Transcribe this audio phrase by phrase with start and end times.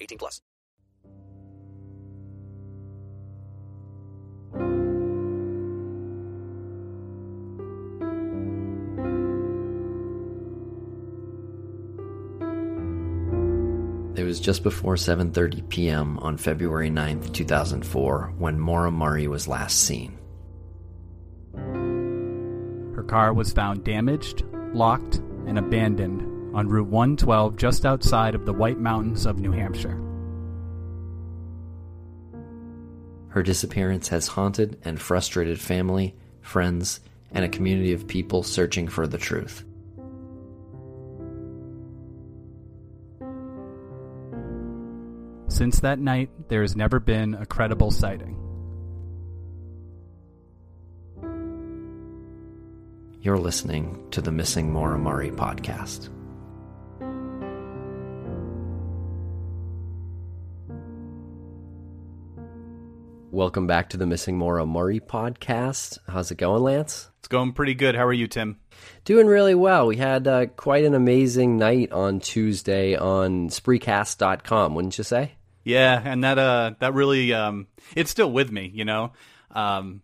[0.00, 0.40] 18 plus.
[14.16, 16.18] It was just before 7:30 p.m.
[16.18, 20.18] on February 9th, 2004, when Maura Murray was last seen.
[22.96, 24.42] Her car was found damaged,
[24.74, 30.00] locked, and abandoned on Route 112 just outside of the White Mountains of New Hampshire.
[33.28, 39.06] Her disappearance has haunted and frustrated family, friends, and a community of people searching for
[39.06, 39.64] the truth.
[45.48, 48.36] Since that night, there has never been a credible sighting.
[53.20, 56.08] You're listening to the Missing Murray podcast.
[63.30, 65.98] Welcome back to the Missing Maura Murray podcast.
[66.08, 67.10] How's it going, Lance?
[67.18, 67.94] It's going pretty good.
[67.94, 68.58] How are you, Tim?
[69.04, 69.86] Doing really well.
[69.86, 75.32] We had uh, quite an amazing night on Tuesday on Spreecast.com, wouldn't you say?
[75.62, 79.12] Yeah, and that uh that really um it's still with me, you know.
[79.50, 80.00] Um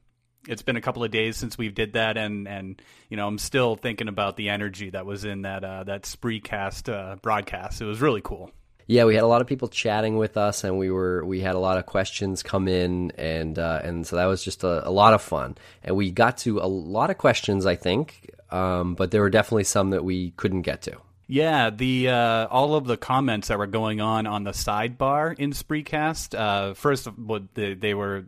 [0.47, 3.39] it's been a couple of days since we did that and and you know, I'm
[3.39, 7.81] still thinking about the energy that was in that uh that Spreecast uh broadcast.
[7.81, 8.51] It was really cool.
[8.87, 11.55] Yeah, we had a lot of people chatting with us, and we were we had
[11.55, 14.91] a lot of questions come in, and uh, and so that was just a, a,
[14.91, 15.57] lot of fun.
[15.83, 19.65] And we got to a lot of questions, I think, um, but there were definitely
[19.65, 20.99] some that we couldn't get to.
[21.27, 25.53] Yeah, the uh, all of the comments that were going on on the sidebar in
[25.53, 26.39] Spreecast.
[26.39, 27.09] Uh, first,
[27.55, 28.27] they, they were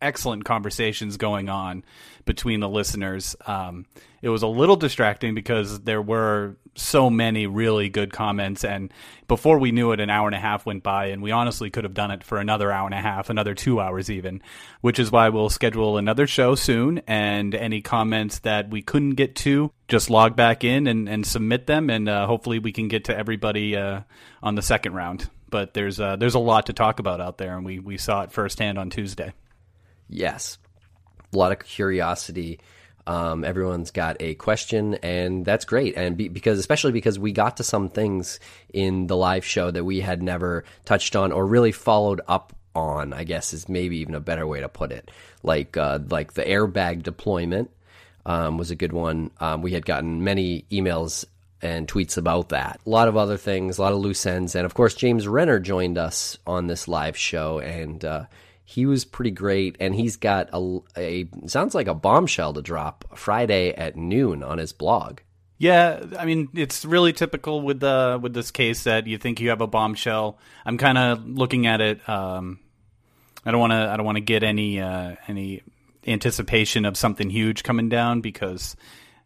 [0.00, 1.84] excellent conversations going on
[2.24, 3.36] between the listeners.
[3.46, 3.86] Um,
[4.20, 8.92] it was a little distracting because there were so many really good comments, and
[9.26, 11.84] before we knew it, an hour and a half went by, and we honestly could
[11.84, 14.42] have done it for another hour and a half, another two hours even.
[14.80, 19.34] Which is why we'll schedule another show soon, and any comments that we couldn't get
[19.36, 23.04] to, just log back in and, and submit them, and uh, hopefully we can get
[23.04, 24.02] to everybody uh,
[24.42, 25.28] on the second round.
[25.50, 28.22] But there's uh, there's a lot to talk about out there, and we, we saw
[28.22, 29.32] it firsthand on Tuesday.
[30.08, 30.58] Yes,
[31.32, 32.60] a lot of curiosity.
[33.06, 35.96] Um, everyone's got a question, and that's great.
[35.96, 38.38] And be, because, especially because we got to some things
[38.72, 43.12] in the live show that we had never touched on or really followed up on.
[43.12, 45.10] I guess is maybe even a better way to put it.
[45.42, 47.70] Like uh, like the airbag deployment
[48.26, 49.30] um, was a good one.
[49.40, 51.24] Um, we had gotten many emails
[51.62, 52.78] and tweets about that.
[52.86, 55.58] A lot of other things, a lot of loose ends, and of course James Renner
[55.58, 58.24] joined us on this live show, and uh,
[58.68, 63.16] he was pretty great, and he's got a, a sounds like a bombshell to drop
[63.16, 65.20] Friday at noon on his blog.
[65.56, 69.48] Yeah, I mean it's really typical with the with this case that you think you
[69.48, 70.38] have a bombshell.
[70.66, 72.06] I'm kind of looking at it.
[72.06, 72.60] Um,
[73.42, 73.88] I don't want to.
[73.90, 75.62] I don't want to get any uh, any
[76.06, 78.76] anticipation of something huge coming down because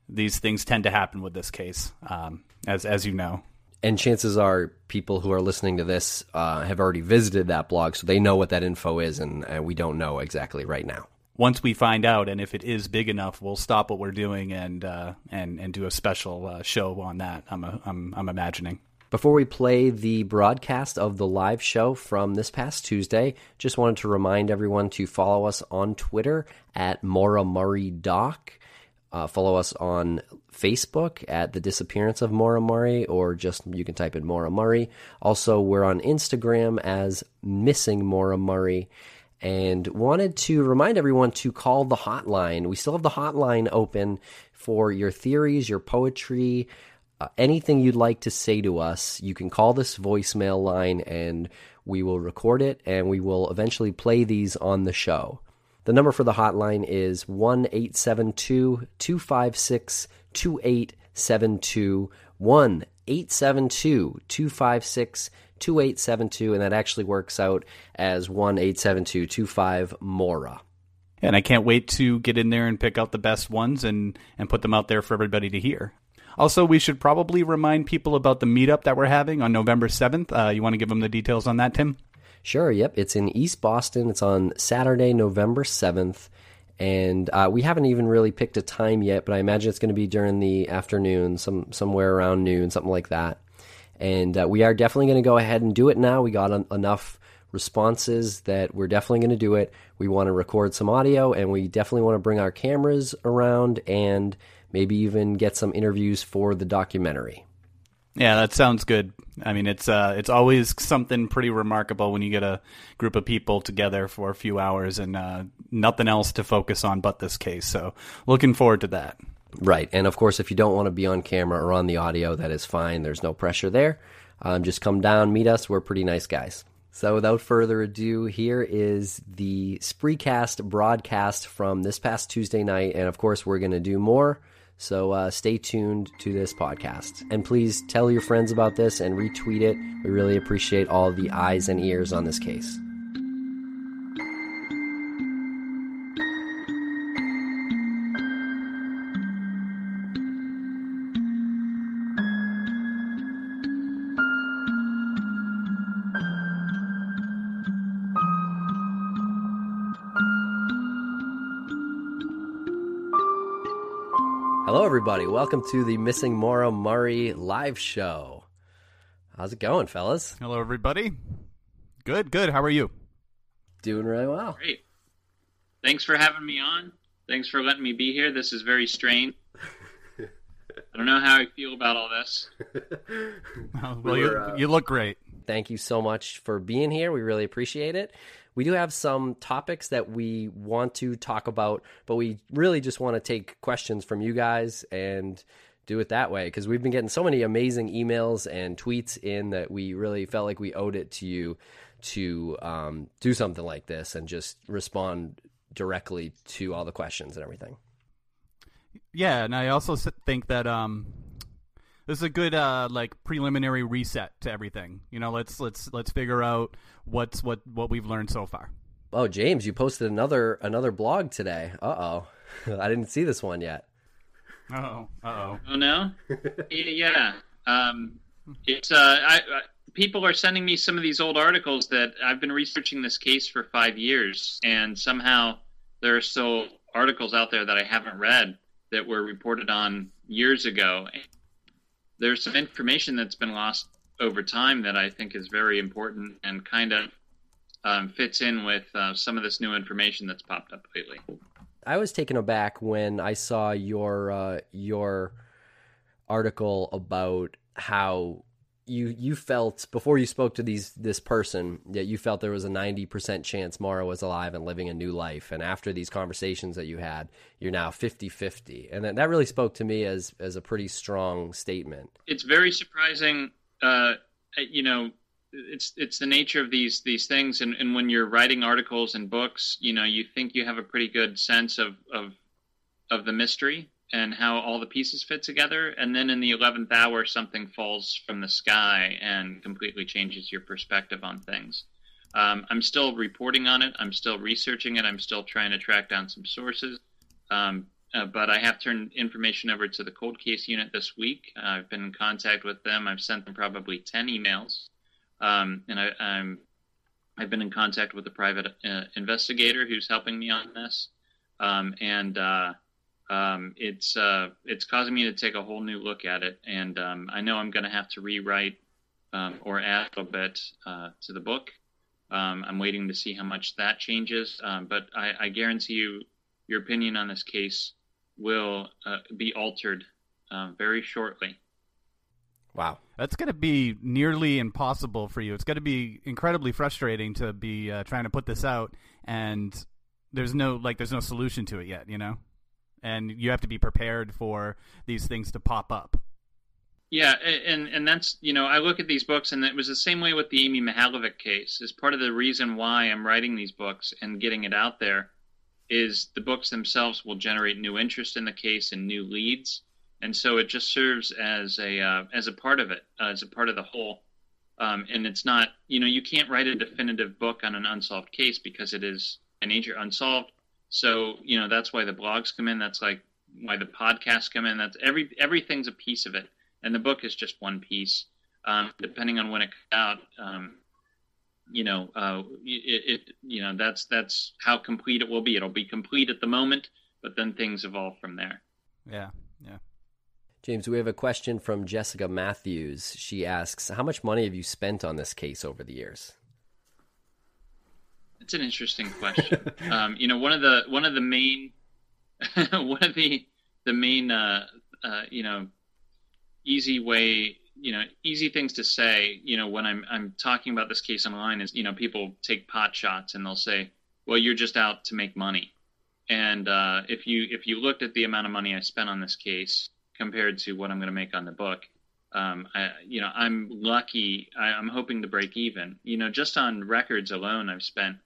[0.08, 3.42] these things tend to happen with this case, um, as as you know
[3.82, 7.96] and chances are people who are listening to this uh, have already visited that blog,
[7.96, 11.08] so they know what that info is, and, we don't know exactly right now.
[11.36, 14.52] Once we find out, and if it is big enough, we'll stop what we're doing
[14.52, 17.44] and uh, and and do a special uh, show on that.
[17.50, 18.80] I'm a, I'm I'm imagining.
[19.12, 23.98] Before we play the broadcast of the live show from this past Tuesday, just wanted
[23.98, 28.54] to remind everyone to follow us on Twitter at Maura Murray Doc.
[29.12, 30.22] Uh, follow us on
[30.52, 34.88] Facebook at The Disappearance of Murray, or just you can type in Murray.
[35.20, 38.88] Also, we're on Instagram as Missing Murray.
[39.42, 42.68] And wanted to remind everyone to call the hotline.
[42.68, 44.20] We still have the hotline open
[44.52, 46.68] for your theories, your poetry,
[47.22, 51.48] uh, anything you'd like to say to us, you can call this voicemail line and
[51.84, 55.40] we will record it and we will eventually play these on the show.
[55.84, 62.10] The number for the hotline is 1 872 256 2872.
[62.38, 66.52] 1 872 256 2872.
[66.52, 67.64] And that actually works out
[67.94, 70.60] as 1 872 25 Maura.
[71.20, 74.18] And I can't wait to get in there and pick out the best ones and,
[74.38, 75.92] and put them out there for everybody to hear.
[76.36, 80.32] Also, we should probably remind people about the meetup that we're having on November 7th.
[80.32, 81.96] Uh, you want to give them the details on that, Tim?
[82.42, 82.94] Sure, yep.
[82.96, 84.10] It's in East Boston.
[84.10, 86.28] It's on Saturday, November 7th.
[86.78, 89.90] And uh, we haven't even really picked a time yet, but I imagine it's going
[89.90, 93.38] to be during the afternoon, some somewhere around noon, something like that.
[94.00, 96.22] And uh, we are definitely going to go ahead and do it now.
[96.22, 97.20] We got en- enough
[97.52, 99.72] responses that we're definitely going to do it.
[99.98, 103.78] We want to record some audio, and we definitely want to bring our cameras around
[103.86, 104.36] and
[104.72, 107.44] maybe even get some interviews for the documentary.
[108.14, 109.12] Yeah, that sounds good.
[109.42, 112.60] I mean, it's uh, it's always something pretty remarkable when you get a
[112.98, 117.00] group of people together for a few hours and uh, nothing else to focus on
[117.00, 117.66] but this case.
[117.66, 117.94] So,
[118.26, 119.18] looking forward to that.
[119.60, 121.98] Right, and of course, if you don't want to be on camera or on the
[121.98, 123.02] audio, that is fine.
[123.02, 124.00] There's no pressure there.
[124.40, 125.68] Um, just come down, meet us.
[125.68, 126.64] We're pretty nice guys.
[126.90, 133.08] So, without further ado, here is the Spreecast broadcast from this past Tuesday night, and
[133.08, 134.40] of course, we're going to do more.
[134.78, 137.24] So uh, stay tuned to this podcast.
[137.30, 139.76] And please tell your friends about this and retweet it.
[140.04, 142.78] We really appreciate all the eyes and ears on this case.
[164.92, 165.26] Everybody.
[165.26, 168.44] Welcome to the Missing Maura Murray live show.
[169.34, 170.36] How's it going, fellas?
[170.38, 171.12] Hello, everybody.
[172.04, 172.50] Good, good.
[172.50, 172.90] How are you?
[173.80, 174.52] Doing really well.
[174.52, 174.84] Great.
[175.82, 176.92] Thanks for having me on.
[177.26, 178.32] Thanks for letting me be here.
[178.32, 179.32] This is very strange.
[180.20, 180.26] I
[180.94, 182.50] don't know how I feel about all this.
[184.02, 185.16] well, you, uh, you look great.
[185.46, 187.12] Thank you so much for being here.
[187.12, 188.12] We really appreciate it.
[188.54, 193.00] We do have some topics that we want to talk about, but we really just
[193.00, 195.42] want to take questions from you guys and
[195.86, 199.50] do it that way because we've been getting so many amazing emails and tweets in
[199.50, 201.56] that we really felt like we owed it to you
[202.02, 205.40] to um, do something like this and just respond
[205.74, 207.76] directly to all the questions and everything.
[209.14, 211.06] Yeah, and I also think that um,
[212.12, 215.00] this is a good uh, like preliminary reset to everything.
[215.10, 216.76] You know, let's let's let's figure out
[217.06, 218.68] what's what what we've learned so far.
[219.14, 221.72] Oh, James, you posted another another blog today.
[221.80, 222.26] Uh oh,
[222.78, 223.86] I didn't see this one yet.
[224.70, 225.58] Oh, uh oh.
[225.70, 226.10] Oh no.
[226.70, 227.32] yeah.
[227.66, 228.20] Um,
[228.66, 229.60] it's uh, I, I,
[229.94, 233.48] people are sending me some of these old articles that I've been researching this case
[233.48, 235.60] for five years, and somehow
[236.02, 238.58] there are still articles out there that I haven't read
[238.90, 241.06] that were reported on years ago.
[242.22, 243.88] There's some information that's been lost
[244.20, 247.10] over time that I think is very important and kind of
[247.82, 251.18] um, fits in with uh, some of this new information that's popped up lately.
[251.84, 255.32] I was taken aback when I saw your uh, your
[256.28, 258.44] article about how
[258.86, 262.64] you you felt before you spoke to these this person that you felt there was
[262.64, 265.52] a 90% chance Maura was alive and living a new life.
[265.52, 267.28] And after these conversations that you had
[267.60, 271.52] you're now 50-50 and that, that really spoke to me as as a pretty strong
[271.52, 272.10] statement.
[272.26, 273.50] It's very surprising
[273.82, 274.14] uh,
[274.56, 275.10] you know
[275.52, 277.60] it's it's the nature of these these things.
[277.60, 280.82] And, and when you're writing articles and books you know you think you have a
[280.82, 282.32] pretty good sense of of
[283.10, 285.90] of the mystery and how all the pieces fit together.
[285.90, 290.60] And then in the 11th hour, something falls from the sky and completely changes your
[290.60, 291.84] perspective on things.
[292.34, 293.94] Um, I'm still reporting on it.
[293.98, 295.04] I'm still researching it.
[295.04, 296.98] I'm still trying to track down some sources.
[297.50, 301.52] Um, uh, but I have turned information over to the cold case unit this week.
[301.56, 303.08] Uh, I've been in contact with them.
[303.08, 304.88] I've sent them probably 10 emails.
[305.40, 306.58] Um, and I, am
[307.38, 311.08] I've been in contact with a private uh, investigator who's helping me on this.
[311.58, 312.74] Um, and uh,
[313.30, 316.98] um, it's uh, it's causing me to take a whole new look at it, and
[316.98, 318.78] um, I know I'm going to have to rewrite
[319.32, 321.70] um, or add a bit uh, to the book.
[322.30, 326.22] Um, I'm waiting to see how much that changes, um, but I, I, guarantee you,
[326.66, 327.92] your opinion on this case
[328.38, 330.04] will uh, be altered
[330.50, 331.58] uh, very shortly.
[332.74, 335.52] Wow, that's going to be nearly impossible for you.
[335.52, 339.74] It's going to be incredibly frustrating to be uh, trying to put this out, and
[340.32, 342.08] there's no like there's no solution to it yet.
[342.08, 342.38] You know
[343.02, 346.16] and you have to be prepared for these things to pop up.
[347.10, 347.34] Yeah,
[347.66, 350.20] and and that's you know I look at these books and it was the same
[350.20, 351.80] way with the Amy Mihaljevic case.
[351.82, 355.30] Is part of the reason why I'm writing these books and getting it out there
[355.90, 359.82] is the books themselves will generate new interest in the case and new leads,
[360.22, 363.42] and so it just serves as a uh, as a part of it, uh, as
[363.42, 364.22] a part of the whole.
[364.78, 368.32] Um, and it's not you know you can't write a definitive book on an unsolved
[368.32, 370.51] case because it is an nature unsolved.
[370.92, 372.78] So you know that's why the blogs come in.
[372.78, 373.20] That's like
[373.60, 374.78] why the podcasts come in.
[374.78, 376.48] That's every everything's a piece of it
[376.82, 378.26] and the book is just one piece.
[378.64, 380.76] Um, depending on when it comes out, um,
[381.70, 385.56] you know, uh, it, it, you know that's that's how complete it will be.
[385.56, 386.90] It'll be complete at the moment,
[387.22, 388.62] but then things evolve from there.
[389.10, 389.30] Yeah,
[389.60, 389.78] yeah.
[390.62, 393.16] James, we have a question from Jessica Matthews.
[393.18, 396.34] She asks, "How much money have you spent on this case over the years?"
[398.42, 399.70] It's an interesting question.
[399.90, 401.72] um, you know, one of the one of the main
[402.72, 403.46] one of the
[403.84, 404.66] the main uh,
[405.04, 405.66] uh, you know
[406.64, 410.88] easy way you know easy things to say you know when i'm i'm talking about
[410.88, 413.90] this case online is you know people take pot shots and they'll say
[414.26, 415.72] well you're just out to make money.
[416.30, 419.20] And uh, if you if you looked at the amount of money i spent on
[419.20, 421.82] this case compared to what i'm going to make on the book
[422.32, 424.48] um, I, you know i'm lucky.
[424.58, 425.98] I, i'm hoping to break even.
[426.04, 428.18] You know just on records alone i've spent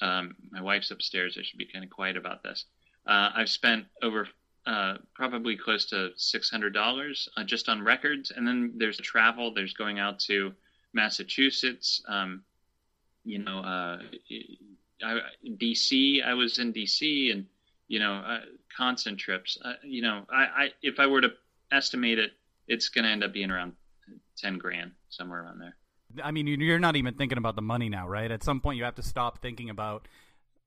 [0.00, 2.64] um, my wife's upstairs i should be kind of quiet about this
[3.06, 4.26] uh, i've spent over
[4.66, 9.54] uh, probably close to six hundred dollars uh, just on records, and then there's travel.
[9.54, 10.52] There's going out to
[10.92, 12.02] Massachusetts.
[12.08, 12.42] Um,
[13.24, 13.98] you know, uh,
[15.04, 16.24] I, DC.
[16.24, 17.46] I was in DC, and
[17.86, 18.40] you know, uh,
[18.76, 19.56] constant trips.
[19.64, 21.32] Uh, you know, I, I if I were to
[21.70, 22.32] estimate it,
[22.66, 23.72] it's going to end up being around
[24.36, 25.76] ten grand, somewhere around there.
[26.22, 28.30] I mean, you're not even thinking about the money now, right?
[28.30, 30.08] At some point, you have to stop thinking about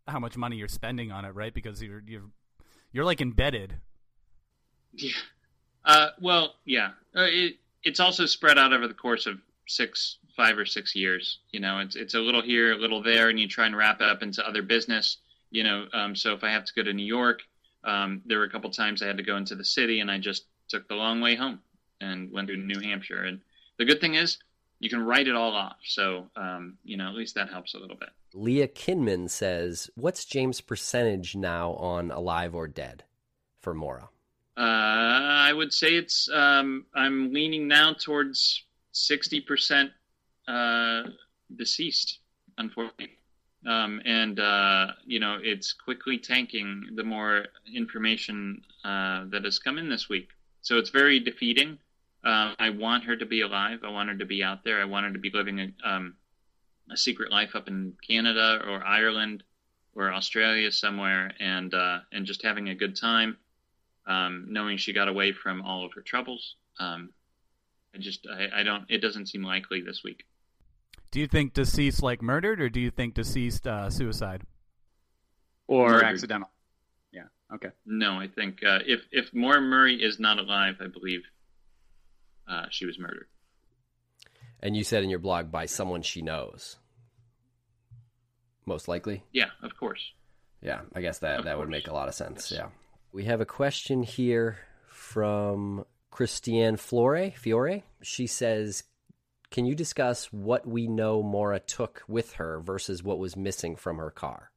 [0.07, 1.53] how much money you're spending on it, right?
[1.53, 2.23] Because you're you're
[2.91, 3.75] you're like embedded
[4.93, 5.11] yeah.
[5.85, 6.91] Uh, well, yeah.
[7.15, 11.39] Uh, it, it's also spread out over the course of six, five or six years.
[11.51, 14.01] You know, it's it's a little here, a little there, and you try and wrap
[14.01, 15.17] it up into other business.
[15.51, 17.41] You know, um, so if I have to go to New York,
[17.83, 20.19] um, there were a couple times I had to go into the city, and I
[20.19, 21.59] just took the long way home
[22.01, 23.23] and went to New Hampshire.
[23.23, 23.41] And
[23.77, 24.37] the good thing is,
[24.79, 25.77] you can write it all off.
[25.83, 28.09] So, um, you know, at least that helps a little bit.
[28.33, 33.03] Leah Kinman says, "What's James' percentage now on Alive or Dead
[33.61, 34.09] for Maura?"
[34.57, 36.29] Uh, I would say it's.
[36.29, 39.91] Um, I'm leaning now towards sixty percent
[40.47, 41.03] uh,
[41.55, 42.19] deceased,
[42.57, 43.17] unfortunately,
[43.65, 49.77] um, and uh, you know it's quickly tanking the more information uh, that has come
[49.77, 50.29] in this week.
[50.61, 51.79] So it's very defeating.
[52.23, 53.79] Uh, I want her to be alive.
[53.83, 54.81] I want her to be out there.
[54.81, 56.15] I want her to be living a, um,
[56.91, 59.43] a secret life up in Canada or Ireland
[59.95, 63.37] or Australia somewhere, and uh, and just having a good time
[64.09, 66.55] um, knowing she got away from all of her troubles.
[66.79, 67.11] Um,
[67.93, 70.25] I just, I, I, don't, it doesn't seem likely this week.
[71.11, 74.43] Do you think deceased like murdered, or do you think deceased uh, suicide?
[75.67, 76.05] Or murdered.
[76.05, 76.49] accidental?
[77.11, 77.23] Yeah.
[77.53, 77.69] Okay.
[77.85, 81.21] No, I think uh, if if Maura Murray is not alive, I believe
[82.49, 83.27] uh, she was murdered.
[84.61, 86.77] And you said in your blog by someone she knows.
[88.65, 89.23] Most likely.
[89.31, 90.01] Yeah, of course.
[90.61, 91.65] Yeah, I guess that of that course.
[91.65, 92.51] would make a lot of sense.
[92.51, 92.59] Yes.
[92.59, 92.67] Yeah.
[93.11, 97.83] We have a question here from Christiane Flore, Fiore.
[98.03, 98.83] She says,
[99.51, 103.97] Can you discuss what we know Maura took with her versus what was missing from
[103.97, 104.51] her car?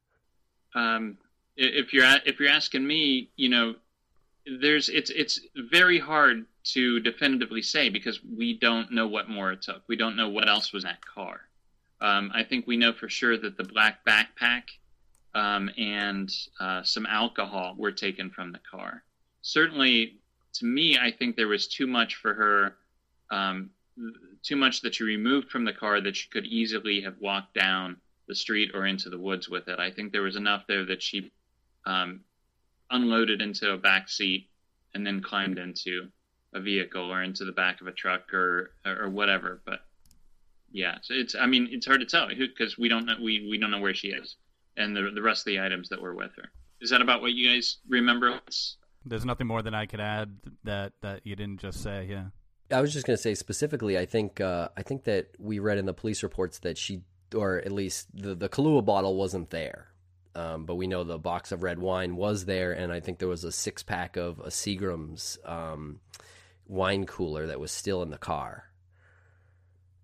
[0.75, 1.19] Um,
[1.57, 3.75] if you're if you're asking me, you know,
[4.47, 9.83] there's it's it's very hard to definitively say because we don't know what Maura took.
[9.89, 11.41] We don't know what else was in that car.
[12.01, 14.65] Um, I think we know for sure that the black backpack
[15.35, 16.31] um, and
[16.61, 19.05] uh, some alcohol were taken from the car.
[19.43, 20.17] Certainly,
[20.55, 22.77] to me, I think there was too much for her,
[23.31, 23.71] um,
[24.43, 27.97] too much that she removed from the car that she could easily have walked down
[28.29, 29.79] the street or into the woods with it.
[29.79, 31.31] I think there was enough there that she
[31.87, 32.21] um,
[32.93, 34.49] unloaded into a back seat
[34.95, 36.09] and then climbed into
[36.55, 39.63] a vehicle or into the back of a truck or or whatever.
[39.67, 39.81] But
[40.71, 43.59] yeah, so it's I mean it's hard to tell because we don't know we, we
[43.59, 44.37] don't know where she is
[44.77, 46.51] and the the rest of the items that were with her.
[46.81, 48.41] Is that about what you guys remember?
[49.05, 52.07] There's nothing more than I could add that that you didn't just say.
[52.09, 52.27] Yeah.
[52.71, 53.99] I was just going to say specifically.
[53.99, 57.03] I think uh, I think that we read in the police reports that she,
[57.35, 59.89] or at least the the Kahlua bottle wasn't there,
[60.35, 63.29] um, but we know the box of red wine was there, and I think there
[63.29, 66.01] was a six pack of a Seagram's um,
[66.67, 68.71] wine cooler that was still in the car,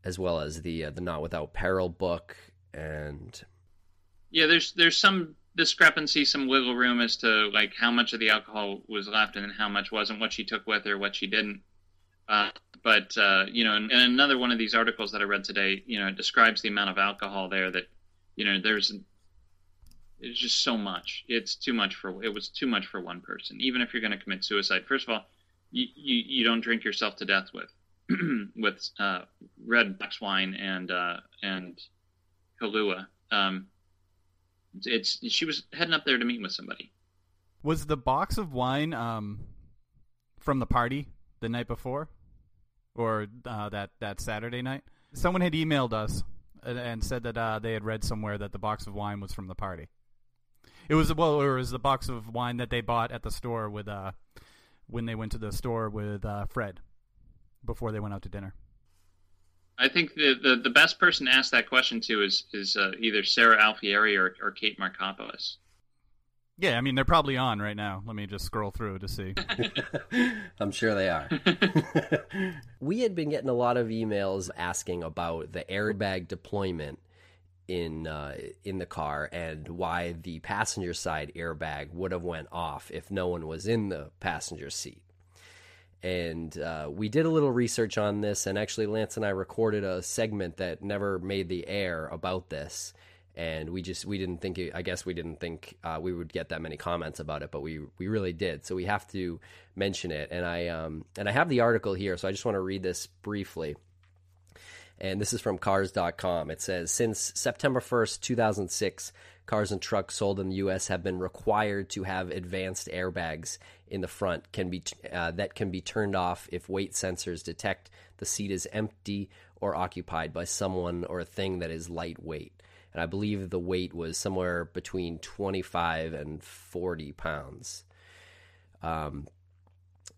[0.05, 2.37] as well as the uh, the Not Without Peril book
[2.75, 3.43] and
[4.31, 8.31] yeah, there's there's some discrepancy, some wiggle room as to like how much of the
[8.31, 11.63] alcohol was left and how much wasn't, what she took with her, what she didn't.
[12.29, 12.51] Uh,
[12.83, 15.83] but uh, you know, and, and another one of these articles that I read today,
[15.87, 17.89] you know, it describes the amount of alcohol there that,
[18.37, 18.93] you know, there's
[20.21, 21.25] it's just so much.
[21.29, 23.61] It's too much for it was too much for one person.
[23.61, 25.25] Even if you're going to commit suicide, first of all,
[25.71, 27.73] you, you, you don't drink yourself to death with
[28.57, 29.23] with uh,
[29.65, 31.81] red box wine and uh, and
[32.61, 33.07] Kahlua.
[33.31, 33.67] Um,
[34.85, 36.93] it's, she was heading up there to meet with somebody.
[37.63, 39.41] Was the box of wine um,
[40.39, 41.09] from the party
[41.41, 42.09] the night before,
[42.95, 44.83] or uh, that that Saturday night?
[45.15, 46.23] Someone had emailed us
[46.63, 49.33] and, and said that uh, they had read somewhere that the box of wine was
[49.33, 49.89] from the party.
[50.89, 53.69] It was well, it was the box of wine that they bought at the store
[53.69, 54.13] with uh,
[54.87, 56.81] when they went to the store with uh, Fred
[57.65, 58.55] before they went out to dinner.
[59.79, 62.93] I think the, the, the best person to ask that question to is is uh,
[62.99, 65.57] either Sarah Alfieri or, or Kate Markopoulos.
[66.61, 68.03] Yeah, I mean they're probably on right now.
[68.05, 69.35] Let me just scroll through to see.
[70.61, 71.29] I'm sure they are.
[72.81, 76.99] we had been getting a lot of emails asking about the airbag deployment
[77.69, 78.35] in uh,
[78.65, 83.29] in the car and why the passenger side airbag would have went off if no
[83.29, 85.03] one was in the passenger seat.
[86.03, 89.85] And uh, we did a little research on this and actually lance and i recorded
[89.85, 92.95] a segment that never made the air about this.
[93.37, 96.49] And we just we didn't think i guess we didn't think uh, we would get
[96.49, 98.65] that many comments about it but we we really did.
[98.65, 99.41] So we have to
[99.77, 100.31] mention it.
[100.33, 102.83] And i um and i have the article here so i just want to read
[102.83, 103.77] this briefly
[105.01, 109.13] and this is from cars.com it says since september 1st 2006
[109.47, 114.01] cars and trucks sold in the us have been required to have advanced airbags in
[114.01, 118.27] the front can be uh, that can be turned off if weight sensors detect the
[118.27, 122.53] seat is empty or occupied by someone or a thing that is lightweight.
[122.93, 127.85] And I believe the weight was somewhere between 25 and 40 pounds.
[128.83, 129.29] Um,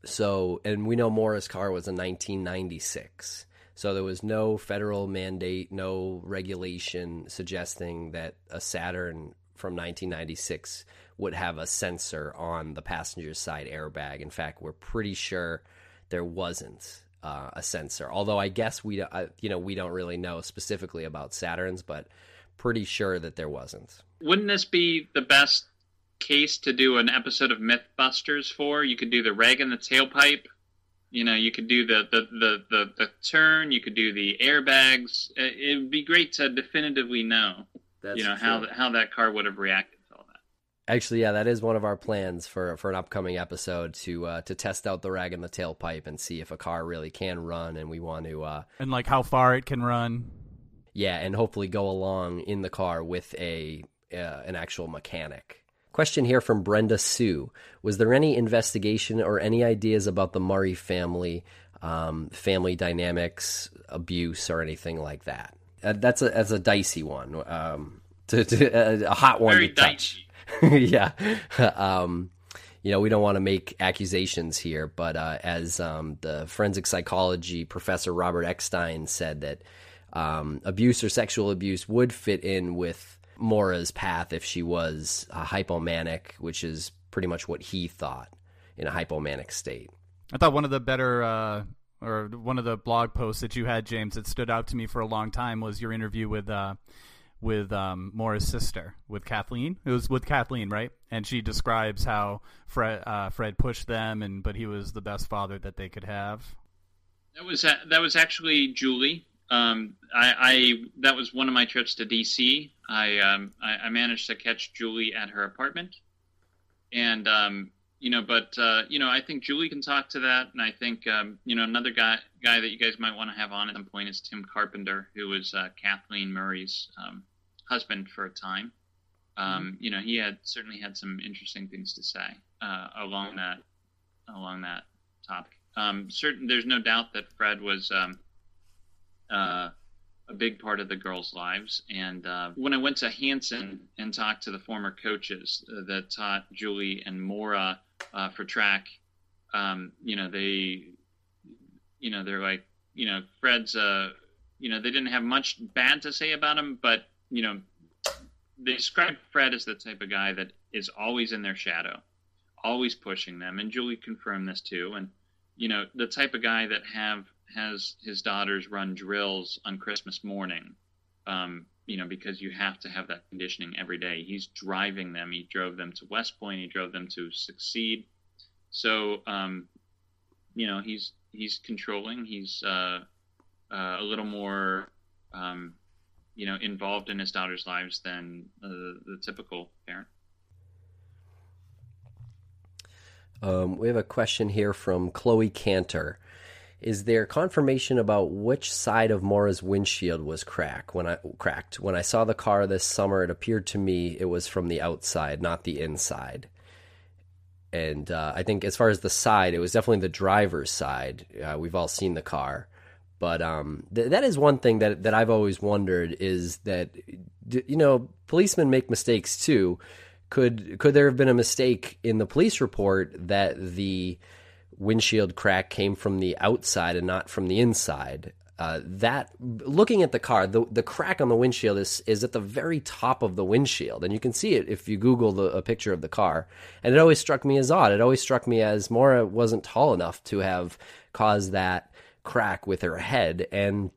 [0.04, 3.46] so, and we know Maura's car was in 1996.
[3.80, 10.84] So there was no federal mandate, no regulation suggesting that a Saturn from 1996
[11.16, 14.20] would have a sensor on the passenger side airbag.
[14.20, 15.62] In fact, we're pretty sure
[16.10, 18.12] there wasn't uh, a sensor.
[18.12, 22.06] Although I guess we, uh, you know, we don't really know specifically about Saturns, but
[22.58, 24.02] pretty sure that there wasn't.
[24.20, 25.64] Wouldn't this be the best
[26.18, 28.84] case to do an episode of MythBusters for?
[28.84, 30.44] You could do the rag in the tailpipe.
[31.10, 33.72] You know, you could do the the, the, the, the turn.
[33.72, 35.30] You could do the airbags.
[35.36, 37.66] It would be great to definitively know.
[38.02, 38.46] That's you know true.
[38.46, 40.92] how how that car would have reacted to all that.
[40.92, 44.40] Actually, yeah, that is one of our plans for for an upcoming episode to uh,
[44.42, 47.38] to test out the rag in the tailpipe and see if a car really can
[47.38, 50.30] run, and we want to uh, and like how far it can run.
[50.92, 55.59] Yeah, and hopefully go along in the car with a uh, an actual mechanic.
[55.92, 57.50] Question here from Brenda Sue:
[57.82, 61.44] Was there any investigation or any ideas about the Murray family,
[61.82, 65.54] um, family dynamics, abuse, or anything like that?
[65.82, 67.42] Uh, that's a that's a dicey one.
[67.46, 70.26] Um, to, to uh, a hot one Very to touch.
[70.62, 71.12] yeah.
[71.76, 72.30] um,
[72.82, 76.86] you know, we don't want to make accusations here, but uh, as um, the forensic
[76.86, 79.62] psychology professor Robert Eckstein said that
[80.12, 85.44] um, abuse or sexual abuse would fit in with Maura's path if she was a
[85.44, 88.28] hypomanic, which is pretty much what he thought
[88.76, 89.90] in a hypomanic state.
[90.32, 91.64] I thought one of the better uh,
[92.00, 94.86] or one of the blog posts that you had, James, that stood out to me
[94.86, 96.74] for a long time was your interview with uh,
[97.40, 99.78] with um, Maura's sister, with Kathleen.
[99.84, 100.90] It was with Kathleen, right?
[101.10, 105.28] And she describes how Fred uh, Fred pushed them, and but he was the best
[105.28, 106.54] father that they could have.
[107.34, 109.26] That was that was actually Julie.
[109.50, 112.70] Um, I, I, that was one of my trips to DC.
[112.88, 115.96] I, um, I, I managed to catch Julie at her apartment,
[116.92, 120.48] and um, you know, but uh, you know, I think Julie can talk to that,
[120.52, 123.36] and I think um, you know another guy guy that you guys might want to
[123.36, 127.22] have on at some point is Tim Carpenter, who was uh, Kathleen Murray's um,
[127.68, 128.72] husband for a time.
[129.36, 129.84] Um, mm-hmm.
[129.84, 133.58] You know, he had certainly had some interesting things to say uh, along that
[134.34, 134.84] along that
[135.26, 135.52] topic.
[135.76, 138.18] Um, certain, there's no doubt that Fred was um,
[139.30, 139.70] uh,
[140.28, 141.82] a big part of the girls' lives.
[141.90, 146.50] And uh, when I went to Hanson and talked to the former coaches that taught
[146.52, 147.80] Julie and Maura
[148.14, 148.86] uh, for track,
[149.52, 150.84] um, you know, they,
[151.98, 152.64] you know, they're like,
[152.94, 154.10] you know, Fred's, uh,
[154.58, 157.60] you know, they didn't have much bad to say about him, but you know,
[158.58, 162.00] they described Fred as the type of guy that is always in their shadow,
[162.62, 163.58] always pushing them.
[163.58, 164.92] And Julie confirmed this too.
[164.94, 165.08] And
[165.56, 170.22] you know, the type of guy that have has his daughters run drills on Christmas
[170.24, 170.74] morning.
[171.26, 174.22] Um, you know, because you have to have that conditioning every day.
[174.22, 175.32] He's driving them.
[175.32, 176.60] He drove them to West Point.
[176.60, 178.06] He drove them to succeed.
[178.70, 179.66] So, um,
[180.54, 182.24] you know, he's he's controlling.
[182.24, 183.00] He's uh,
[183.72, 184.90] uh, a little more,
[185.32, 185.74] um,
[186.36, 190.06] you know, involved in his daughter's lives than uh, the typical parent.
[193.42, 196.18] Um, we have a question here from Chloe Cantor.
[196.80, 200.94] Is there confirmation about which side of Maura's windshield was cracked?
[200.94, 204.24] When I cracked when I saw the car this summer, it appeared to me it
[204.26, 206.48] was from the outside, not the inside.
[207.72, 211.26] And uh, I think as far as the side, it was definitely the driver's side.
[211.44, 212.66] Uh, we've all seen the car,
[213.18, 216.90] but um, th- that is one thing that that I've always wondered is that
[217.46, 219.78] you know policemen make mistakes too.
[220.30, 224.18] Could could there have been a mistake in the police report that the
[224.80, 228.32] windshield crack came from the outside and not from the inside.
[228.58, 232.32] Uh, that looking at the car, the the crack on the windshield is is at
[232.32, 235.44] the very top of the windshield, and you can see it if you Google the,
[235.44, 236.46] a picture of the car.
[236.82, 237.90] And it always struck me as odd.
[237.92, 240.76] It always struck me as Maura wasn't tall enough to have
[241.14, 241.90] caused that
[242.22, 243.46] crack with her head.
[243.50, 243.92] And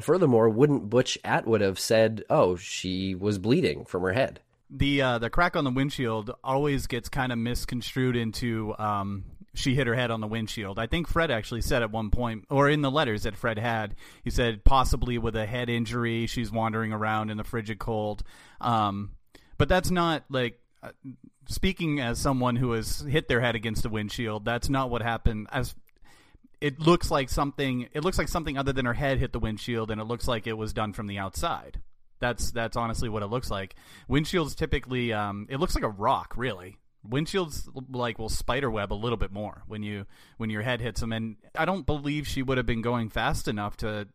[0.00, 4.40] furthermore, wouldn't Butch Atwood have said, "Oh, she was bleeding from her head"?
[4.70, 9.24] The uh, the crack on the windshield always gets kind of misconstrued into um,
[9.58, 10.78] she hit her head on the windshield.
[10.78, 13.96] I think Fred actually said at one point, or in the letters that Fred had,
[14.22, 18.22] he said possibly with a head injury, she's wandering around in the frigid cold.
[18.60, 19.12] Um,
[19.56, 20.90] but that's not like uh,
[21.48, 24.44] speaking as someone who has hit their head against a windshield.
[24.44, 25.48] That's not what happened.
[25.50, 25.74] As
[26.60, 29.90] it looks like something, it looks like something other than her head hit the windshield,
[29.90, 31.80] and it looks like it was done from the outside.
[32.20, 33.76] That's that's honestly what it looks like.
[34.08, 39.16] Windshields typically, um, it looks like a rock, really windshields like will spiderweb a little
[39.16, 40.04] bit more when you
[40.36, 43.46] when your head hits them and i don't believe she would have been going fast
[43.46, 44.06] enough to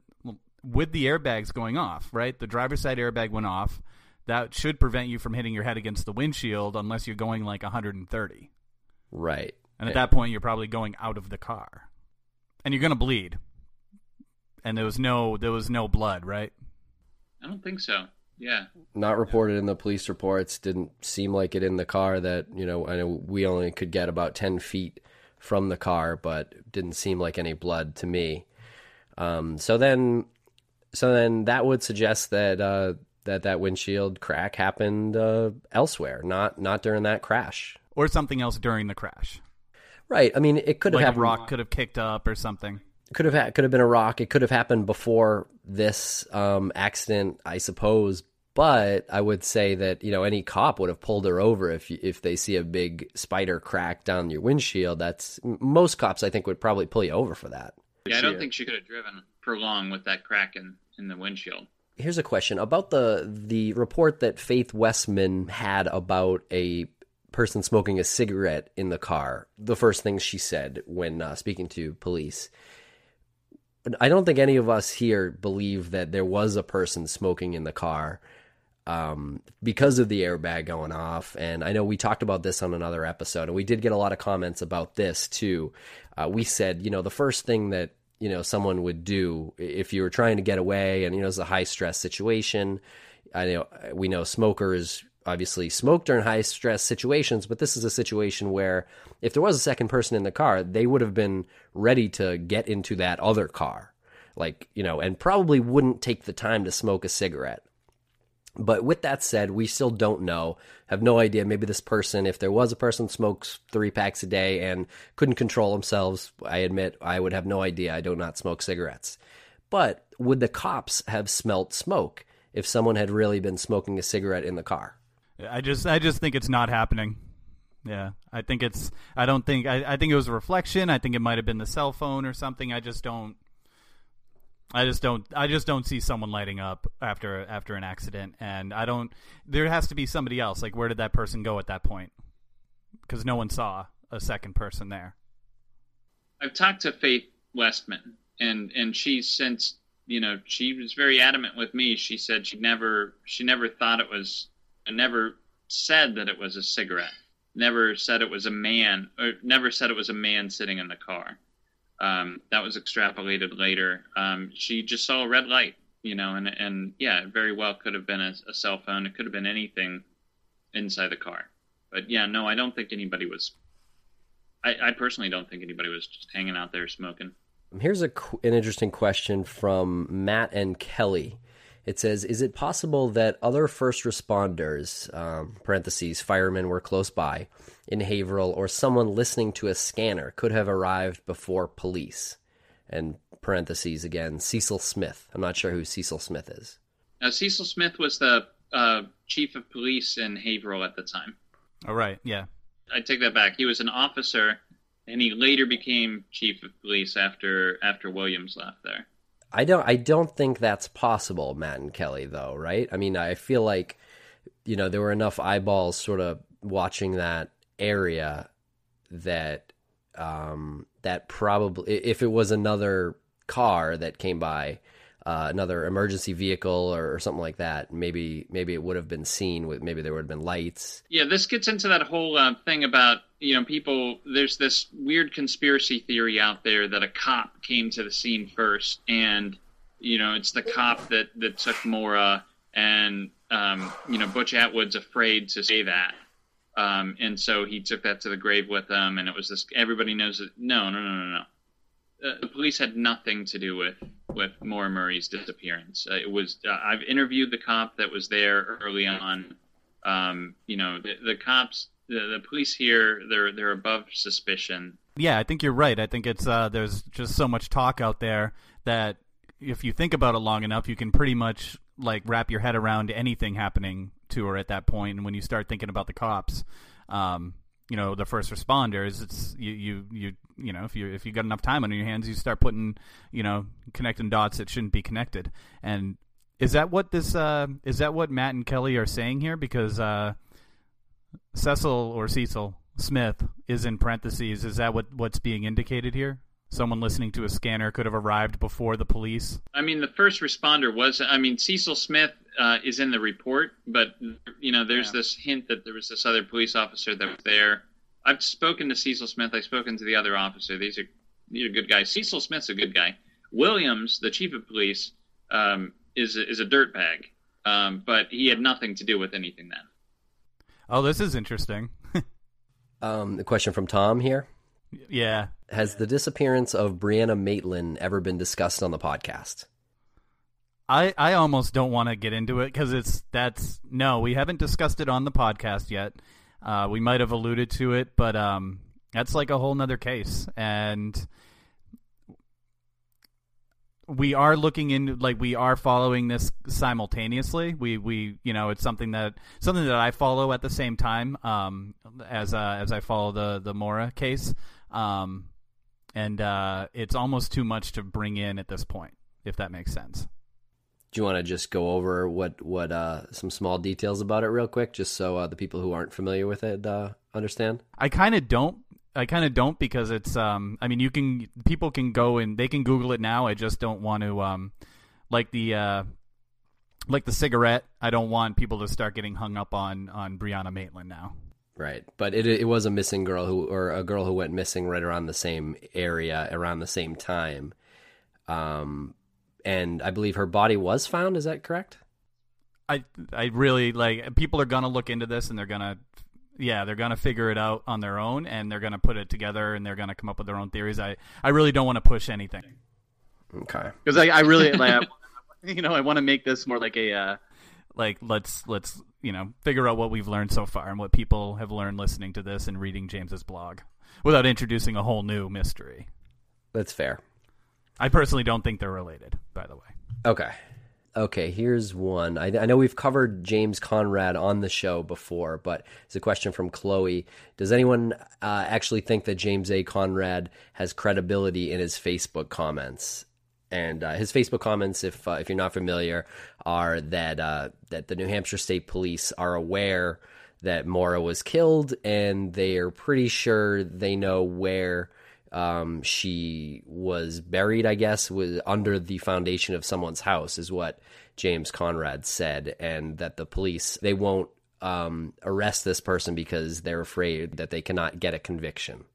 [0.64, 2.38] with the airbags going off right?
[2.38, 3.82] The driver's side airbag went off.
[4.26, 7.64] That should prevent you from hitting your head against the windshield unless you're going like
[7.64, 8.52] 130
[9.12, 9.54] right.
[9.80, 11.90] And at that point you're probably going out of the car.
[12.64, 13.38] And you're going to bleed.
[14.64, 16.54] And there was no there was no blood right?
[17.44, 18.06] I don't think so
[18.44, 18.66] yeah.
[18.94, 20.60] Not reported in the police reports.
[20.60, 23.90] Didn't seem like it in the car that, you know, I know we only could
[23.90, 25.00] get about 10 feet
[25.40, 28.46] from the car, but didn't seem like any blood to me.
[29.18, 30.26] Um, so then,
[30.94, 36.60] so then that would suggest that, uh, that that windshield crack happened uh, elsewhere, not
[36.60, 39.42] not during that crash, or something else during the crash.
[40.10, 40.34] Right.
[40.36, 41.20] I mean, it could have happened.
[41.20, 42.82] a rock could have kicked up or something
[43.14, 44.20] could have ha- could have been a rock.
[44.20, 48.24] It could have happened before this um, accident, I suppose.
[48.56, 51.90] But I would say that you know any cop would have pulled her over if
[51.90, 55.00] if they see a big spider crack down your windshield.
[55.00, 57.74] That's most cops I think would probably pull you over for that.
[58.06, 61.08] Yeah, I don't think she could have driven for long with that crack in, in
[61.08, 61.68] the windshield.
[61.96, 66.86] Here's a question about the the report that Faith Westman had about a
[67.32, 69.48] person smoking a cigarette in the car.
[69.58, 72.50] The first thing she said when uh, speaking to police
[74.00, 77.64] I don't think any of us here believe that there was a person smoking in
[77.64, 78.22] the car
[78.86, 81.36] um, because of the airbag going off.
[81.40, 83.98] And I know we talked about this on another episode, and we did get a
[83.98, 85.74] lot of comments about this too.
[86.18, 89.94] Uh, we said, you know, the first thing that you know someone would do if
[89.94, 92.80] you were trying to get away, and you know, it's a high stress situation.
[93.34, 97.90] I know we know smokers obviously smoke during high stress situations, but this is a
[97.90, 98.88] situation where
[99.22, 102.38] if there was a second person in the car, they would have been ready to
[102.38, 103.94] get into that other car.
[104.36, 107.64] Like, you know, and probably wouldn't take the time to smoke a cigarette.
[108.56, 111.44] But with that said, we still don't know, have no idea.
[111.44, 114.86] Maybe this person, if there was a person smokes three packs a day and
[115.16, 117.96] couldn't control themselves, I admit I would have no idea.
[117.96, 119.18] I do not smoke cigarettes.
[119.72, 124.46] But would the cops have smelt smoke if someone had really been smoking a cigarette
[124.46, 124.98] in the car?
[125.50, 127.18] I just I just think it's not happening.
[127.86, 128.92] Yeah, I think it's.
[129.18, 129.66] I don't think.
[129.66, 130.90] I, I think it was a reflection.
[130.90, 132.72] I think it might have been the cell phone or something.
[132.72, 133.36] I just don't.
[134.74, 135.26] I just don't.
[135.36, 139.12] I just don't see someone lighting up after after an accident, and I don't.
[139.46, 140.64] There has to be somebody else.
[140.64, 142.12] Like, where did that person go at that point?
[143.02, 145.16] Because no one saw a second person there.
[146.42, 149.76] I've talked to Faith Westman, and and she's since
[150.08, 151.96] you know she was very adamant with me.
[151.96, 154.48] She said she never she never thought it was
[154.90, 155.36] never
[155.68, 157.14] said that it was a cigarette.
[157.56, 160.88] Never said it was a man, or never said it was a man sitting in
[160.88, 161.38] the car.
[162.04, 164.04] Um, that was extrapolated later.
[164.18, 167.76] Um, she just saw a red light, you know, and and yeah, it very well
[167.76, 169.06] could have been a, a cell phone.
[169.06, 170.04] It could have been anything
[170.74, 171.46] inside the car.
[171.94, 173.54] But yeah, no, I don't think anybody was.
[174.66, 177.32] I, I personally don't think anybody was just hanging out there smoking.
[177.80, 178.12] Here's a,
[178.44, 181.38] an interesting question from Matt and Kelly.
[181.86, 187.48] It says, "Is it possible that other first responders um, (parentheses firemen were close by)
[187.88, 192.38] in Haverhill, or someone listening to a scanner could have arrived before police?"
[192.90, 195.28] and parentheses again, Cecil Smith.
[195.34, 196.80] I'm not sure who Cecil Smith is.
[197.22, 201.36] Uh, Cecil Smith was the uh, chief of police in Haverhill at the time.
[201.88, 202.46] All right, yeah.
[202.94, 203.56] I take that back.
[203.58, 204.60] He was an officer,
[205.08, 209.08] and he later became chief of police after after Williams left there.
[209.54, 212.90] I don't I don't think that's possible, Matt and Kelly, though, right?
[212.92, 213.98] I mean, I feel like
[214.66, 218.50] you know there were enough eyeballs sort of watching that area
[219.12, 219.72] that
[220.16, 223.16] um, that probably if it was another
[223.48, 224.80] car that came by,
[225.26, 229.24] uh, another emergency vehicle or, or, something like that, maybe maybe it would have been
[229.24, 231.02] seen with maybe there would have been lights.
[231.08, 234.20] Yeah, this gets into that whole uh, thing about you know people.
[234.26, 239.00] There's this weird conspiracy theory out there that a cop came to the scene first,
[239.08, 239.58] and
[240.00, 244.96] you know it's the cop that that took Maura, and um, you know Butch Atwood's
[244.96, 246.16] afraid to say that.
[246.76, 249.66] Um, and so he took that to the grave with him, and it was this.
[249.74, 250.50] Everybody knows that.
[250.58, 251.44] No, no, no, no, no
[252.24, 253.96] uh, the police had nothing to do with
[254.30, 256.08] with Maura Murray's disappearance.
[256.10, 259.56] Uh, it was uh, I've interviewed the cop that was there early on.
[260.06, 264.98] Um, you know, the, the cops, the, the, police here, they're they're above suspicion.
[265.16, 266.00] Yeah, I think you're right.
[266.00, 268.54] I think it's uh, there's just so much talk out there
[268.86, 269.18] that
[269.62, 272.76] if you think about it long enough, you can pretty much like wrap your head
[272.76, 275.18] around anything happening to her at that point.
[275.18, 276.64] And when you start thinking about the cops,
[277.08, 277.54] um,
[277.90, 281.32] you know the first responders it's you you you you know if you if you
[281.32, 282.96] got enough time on your hands you start putting
[283.32, 285.52] you know connecting dots that shouldn't be connected.
[285.82, 286.18] And
[286.60, 289.58] is that what this uh is that what Matt and Kelly are saying here?
[289.58, 290.34] Because uh
[291.56, 294.64] Cecil or Cecil Smith is in parentheses.
[294.64, 296.40] Is that what what's being indicated here?
[296.70, 299.60] Someone listening to a scanner could have arrived before the police?
[299.74, 303.72] I mean the first responder was I mean Cecil Smith uh, is in the report,
[303.88, 304.16] but
[304.60, 305.20] you know, there's yeah.
[305.20, 307.84] this hint that there was this other police officer that was there.
[308.26, 309.52] I've spoken to Cecil Smith.
[309.54, 310.78] I've spoken to the other officer.
[310.78, 311.10] These are
[311.50, 312.10] these are good guys.
[312.10, 313.18] Cecil Smith's a good guy.
[313.52, 315.12] Williams, the chief of police,
[315.52, 317.26] um, is is a dirtbag,
[317.66, 319.84] um, but he had nothing to do with anything then.
[320.90, 321.90] Oh, this is interesting.
[323.02, 324.48] um, the question from Tom here.
[325.10, 325.48] Yeah.
[325.70, 329.66] Has the disappearance of Brianna Maitland ever been discussed on the podcast?
[330.90, 334.60] I, I almost don't want to get into it because it's that's no we haven't
[334.60, 336.14] discussed it on the podcast yet.
[336.62, 338.80] Uh, we might have alluded to it, but um,
[339.14, 341.28] that's like a whole nother case, and
[344.08, 347.74] we are looking into like we are following this simultaneously.
[347.74, 351.38] We we you know it's something that something that I follow at the same time
[351.44, 351.96] um,
[352.30, 354.54] as uh, as I follow the the Maura case,
[354.92, 355.46] um,
[356.14, 359.14] and uh, it's almost too much to bring in at this point,
[359.46, 360.28] if that makes sense
[361.14, 364.48] do you want to just go over what what uh, some small details about it
[364.48, 367.84] real quick, just so uh, the people who aren't familiar with it uh, understand?
[367.98, 368.78] I kind of don't.
[369.16, 370.36] I kind of don't because it's.
[370.36, 373.46] Um, I mean, you can people can go and they can Google it now.
[373.46, 374.42] I just don't want to.
[374.42, 374.72] Um,
[375.30, 376.04] like the uh,
[377.08, 377.86] like the cigarette.
[378.02, 381.36] I don't want people to start getting hung up on on Brianna Maitland now.
[381.76, 384.88] Right, but it it was a missing girl who or a girl who went missing
[384.88, 387.74] right around the same area around the same time.
[388.48, 389.14] Um,
[389.66, 391.38] and I believe her body was found.
[391.38, 391.98] Is that correct?
[392.90, 395.98] I I really like people are gonna look into this and they're gonna
[396.58, 399.74] yeah they're gonna figure it out on their own and they're gonna put it together
[399.74, 401.00] and they're gonna come up with their own theories.
[401.00, 402.64] I I really don't want to push anything.
[403.56, 403.90] Okay.
[404.04, 405.08] Because I I really like
[405.64, 407.38] you know I want to make this more like a uh...
[407.96, 411.56] like let's let's you know figure out what we've learned so far and what people
[411.56, 413.80] have learned listening to this and reading James's blog
[414.24, 416.08] without introducing a whole new mystery.
[416.74, 417.20] That's fair.
[418.00, 419.82] I personally don't think they're related, by the way.
[420.26, 420.50] Okay.
[421.16, 422.40] Okay, here's one.
[422.40, 426.52] I, I, know we've covered James Conrad on the show before, but it's a question
[426.52, 427.28] from Chloe.
[427.56, 429.84] Does anyone uh, actually think that James A.
[429.84, 433.26] Conrad has credibility in his Facebook comments?
[433.70, 436.26] And uh, his Facebook comments, if uh, if you're not familiar,
[436.66, 440.20] are that uh, that the New Hampshire State Police are aware
[440.64, 445.12] that Maura was killed, and they are pretty sure they know where
[445.54, 451.00] um, she was buried, I guess, was under the foundation of someone's house, is what
[451.36, 454.50] James Conrad said, and that the police they won't
[454.82, 459.06] um, arrest this person because they're afraid that they cannot get a conviction.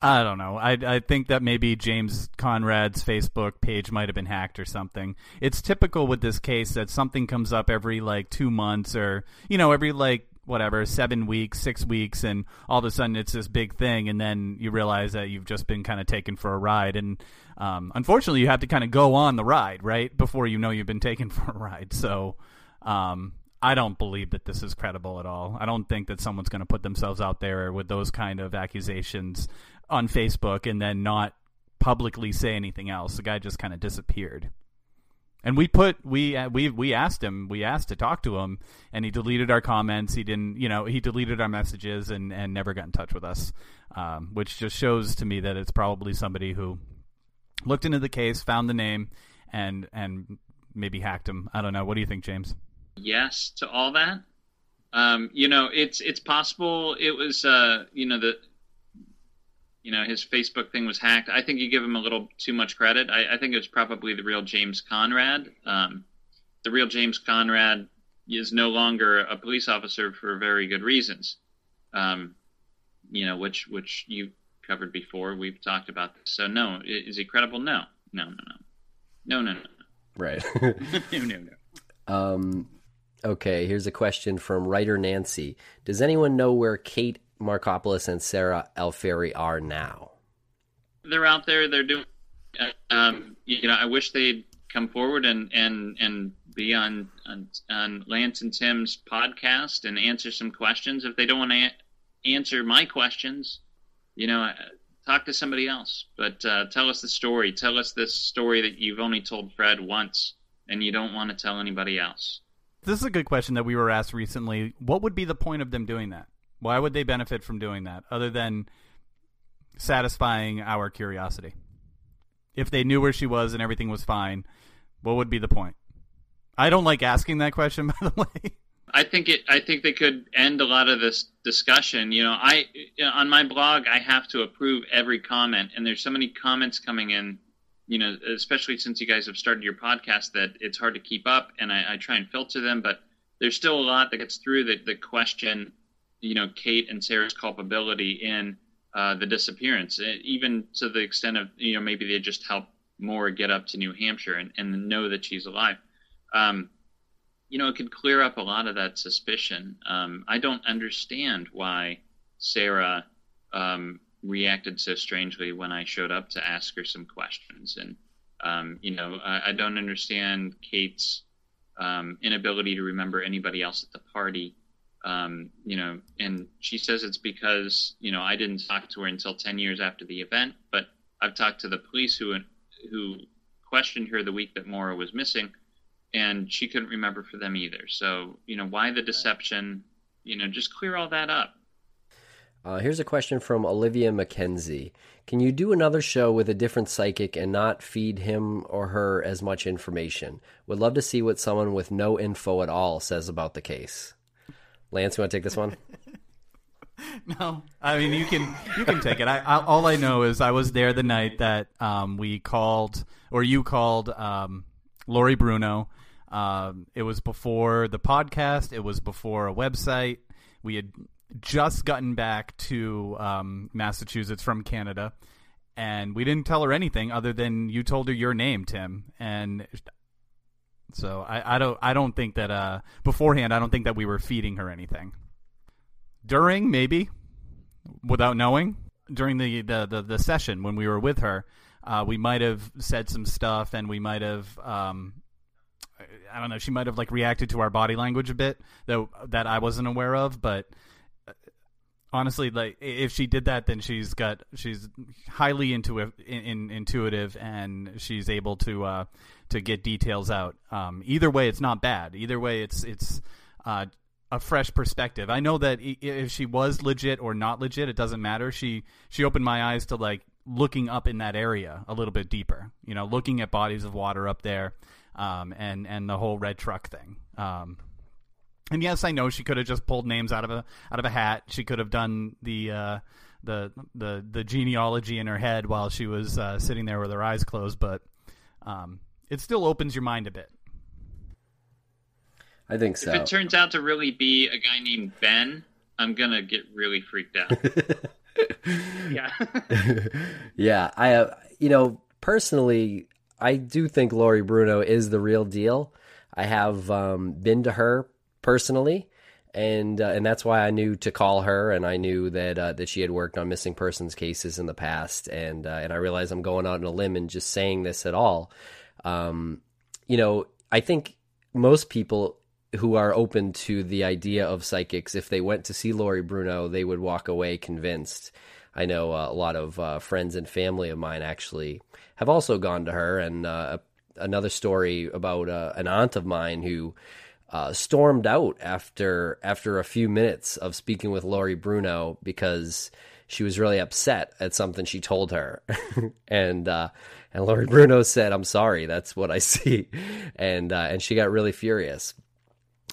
[0.00, 0.56] I don't know.
[0.56, 5.14] I I think that maybe James Conrad's Facebook page might have been hacked or something.
[5.40, 9.58] It's typical with this case that something comes up every like two months or you
[9.58, 13.48] know every like whatever seven weeks six weeks and all of a sudden it's this
[13.48, 16.58] big thing and then you realize that you've just been kind of taken for a
[16.58, 17.22] ride and
[17.58, 20.70] um, unfortunately you have to kind of go on the ride right before you know
[20.70, 22.36] you've been taken for a ride so
[22.82, 26.48] um, i don't believe that this is credible at all i don't think that someone's
[26.48, 29.46] going to put themselves out there with those kind of accusations
[29.88, 31.34] on facebook and then not
[31.82, 33.16] publicly say anything else.
[33.16, 34.50] The guy just kind of disappeared.
[35.44, 38.60] And we put we uh, we we asked him we asked to talk to him
[38.92, 40.14] and he deleted our comments.
[40.14, 43.24] He didn't you know he deleted our messages and and never got in touch with
[43.24, 43.52] us
[43.96, 46.78] um, which just shows to me that it's probably somebody who
[47.64, 49.10] looked into the case found the name
[49.52, 50.38] and and
[50.74, 51.50] maybe hacked him.
[51.52, 51.84] I don't know.
[51.84, 52.54] What do you think James?
[52.96, 54.20] Yes to all that.
[54.92, 58.38] Um, you know it's it's possible it was uh, you know the
[59.82, 61.28] you know his Facebook thing was hacked.
[61.28, 63.10] I think you give him a little too much credit.
[63.10, 65.50] I, I think it was probably the real James Conrad.
[65.66, 66.04] Um,
[66.64, 67.88] the real James Conrad
[68.28, 71.36] is no longer a police officer for very good reasons.
[71.92, 72.36] Um,
[73.10, 74.30] you know, which which you
[74.66, 75.34] covered before.
[75.36, 76.34] We've talked about this.
[76.34, 77.58] So no, is he credible?
[77.58, 78.36] No, no, no,
[79.26, 79.60] no, no, no, no.
[80.16, 80.44] Right.
[80.62, 82.14] no, no, no.
[82.14, 82.68] Um.
[83.24, 85.56] Okay, here's a question from writer Nancy.
[85.84, 90.12] Does anyone know where Kate Markopoulos and Sarah Alfieri are now?
[91.04, 91.68] They're out there.
[91.68, 92.04] They're doing.
[92.90, 98.04] Um, you know, I wish they'd come forward and and and be on on, on
[98.06, 101.04] Lance and Tim's podcast and answer some questions.
[101.04, 103.60] If they don't want to a- answer my questions,
[104.14, 104.50] you know,
[105.06, 106.06] talk to somebody else.
[106.16, 107.52] But uh, tell us the story.
[107.52, 110.34] Tell us this story that you've only told Fred once
[110.68, 112.40] and you don't want to tell anybody else.
[112.84, 114.74] This is a good question that we were asked recently.
[114.78, 116.26] What would be the point of them doing that?
[116.62, 118.68] Why would they benefit from doing that other than
[119.78, 121.56] satisfying our curiosity?
[122.54, 124.44] If they knew where she was and everything was fine,
[125.02, 125.74] what would be the point?
[126.56, 128.52] I don't like asking that question, by the way.
[128.94, 129.40] I think it.
[129.48, 132.12] I think they could end a lot of this discussion.
[132.12, 135.84] You know, I you know, on my blog I have to approve every comment, and
[135.84, 137.38] there's so many comments coming in.
[137.88, 141.26] You know, especially since you guys have started your podcast, that it's hard to keep
[141.26, 142.82] up, and I, I try and filter them.
[142.82, 143.00] But
[143.40, 145.72] there's still a lot that gets through the, the question
[146.22, 148.56] you know Kate and Sarah's culpability in
[148.94, 152.66] uh, the disappearance, even to the extent of you know maybe they just help
[152.98, 155.76] Maura get up to New Hampshire and, and know that she's alive.
[156.32, 156.70] Um,
[157.48, 159.76] you know, it could clear up a lot of that suspicion.
[159.86, 161.98] Um, I don't understand why
[162.38, 163.04] Sarah
[163.52, 167.96] um, reacted so strangely when I showed up to ask her some questions, and
[168.42, 171.22] um, you know, I, I, don't understand Kate's
[171.78, 174.56] um, inability to remember anybody else at the party
[175.04, 179.06] um, you know, and she says it's because you know I didn't talk to her
[179.06, 180.86] until ten years after the event, but
[181.20, 182.36] I've talked to the police who
[182.90, 183.16] who
[183.68, 185.50] questioned her the week that Maura was missing,
[186.14, 187.88] and she couldn't remember for them either.
[187.88, 189.84] So you know, why the deception?
[190.24, 191.54] You know, just clear all that up.
[192.64, 194.92] Uh, here's a question from Olivia McKenzie.
[195.26, 199.20] Can you do another show with a different psychic and not feed him or her
[199.24, 200.40] as much information?
[200.68, 204.14] Would love to see what someone with no info at all says about the case.
[204.92, 205.76] Lance, you want to take this one?
[207.40, 209.26] no, I mean you can you can take it.
[209.26, 213.04] I, I, all I know is I was there the night that um, we called
[213.30, 214.64] or you called um,
[215.06, 215.88] Lori Bruno.
[216.30, 218.72] Um, it was before the podcast.
[218.72, 220.18] It was before a website.
[220.62, 220.92] We had
[221.40, 225.14] just gotten back to um, Massachusetts from Canada,
[225.76, 229.66] and we didn't tell her anything other than you told her your name, Tim, and
[230.92, 234.06] so I, I don't I don't think that uh, beforehand I don't think that we
[234.06, 235.12] were feeding her anything.
[236.24, 237.10] During maybe,
[238.04, 238.76] without knowing,
[239.12, 241.44] during the the, the, the session when we were with her,
[241.84, 245.14] uh, we might have said some stuff and we might have um,
[246.32, 249.10] I don't know she might have like reacted to our body language a bit though
[249.28, 250.68] that I wasn't aware of, but
[252.12, 254.88] honestly like if she did that then she's got she's
[255.28, 259.04] highly intuitive in, in, intuitive and she's able to uh,
[259.50, 260.56] to get details out.
[260.70, 262.14] Um, either way it's not bad.
[262.14, 263.22] Either way it's it's
[263.64, 263.86] uh,
[264.30, 265.30] a fresh perspective.
[265.30, 268.52] I know that if she was legit or not legit it doesn't matter.
[268.52, 272.28] She she opened my eyes to like looking up in that area a little bit
[272.28, 274.72] deeper you know looking at bodies of water up there
[275.14, 277.16] um, and and the whole red truck thing.
[277.36, 277.78] Um,
[278.72, 281.04] and yes, I know she could have just pulled names out of a out of
[281.04, 281.44] a hat.
[281.48, 282.98] She could have done the uh,
[283.44, 287.22] the the the genealogy in her head while she was uh, sitting there with her
[287.22, 287.78] eyes closed.
[287.78, 288.00] But
[288.62, 290.50] um, it still opens your mind a bit.
[292.68, 293.10] I think so.
[293.10, 295.64] If it turns out to really be a guy named Ben,
[295.98, 297.52] I'm gonna get really freaked out.
[299.10, 299.30] yeah,
[300.56, 300.90] yeah.
[300.96, 303.06] I uh, you know personally,
[303.38, 305.92] I do think Lori Bruno is the real deal.
[306.32, 308.08] I have um, been to her
[308.42, 309.08] personally,
[309.54, 312.72] and uh, and that's why I knew to call her, and I knew that uh,
[312.74, 315.96] that she had worked on missing persons cases in the past, and uh, and I
[315.96, 318.50] realize I'm going out on a limb and just saying this at all.
[319.04, 319.60] Um,
[320.06, 321.16] you know, I think
[321.54, 322.38] most people
[322.76, 326.68] who are open to the idea of psychics, if they went to see Lori Bruno,
[326.68, 328.32] they would walk away convinced.
[328.74, 331.82] I know uh, a lot of uh, friends and family of mine actually
[332.16, 333.18] have also gone to her.
[333.18, 333.78] And uh,
[334.16, 336.94] another story about an aunt of mine who
[337.52, 342.90] uh, stormed out after after a few minutes of speaking with Lori Bruno because
[343.26, 345.62] she was really upset at something she told her,
[346.28, 346.88] and uh,
[347.34, 349.88] and Lori Bruno said, "I'm sorry, that's what I see,"
[350.34, 352.14] and uh, and she got really furious.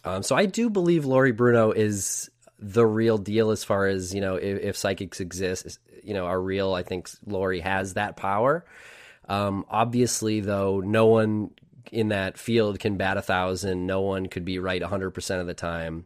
[0.03, 4.19] Um, so I do believe Lori Bruno is the real deal as far as you
[4.19, 6.73] know if, if psychics exist, you know, are real.
[6.73, 8.65] I think Lori has that power.
[9.29, 11.51] Um, obviously, though, no one
[11.91, 13.85] in that field can bat a thousand.
[13.85, 16.05] No one could be right 100% of the time.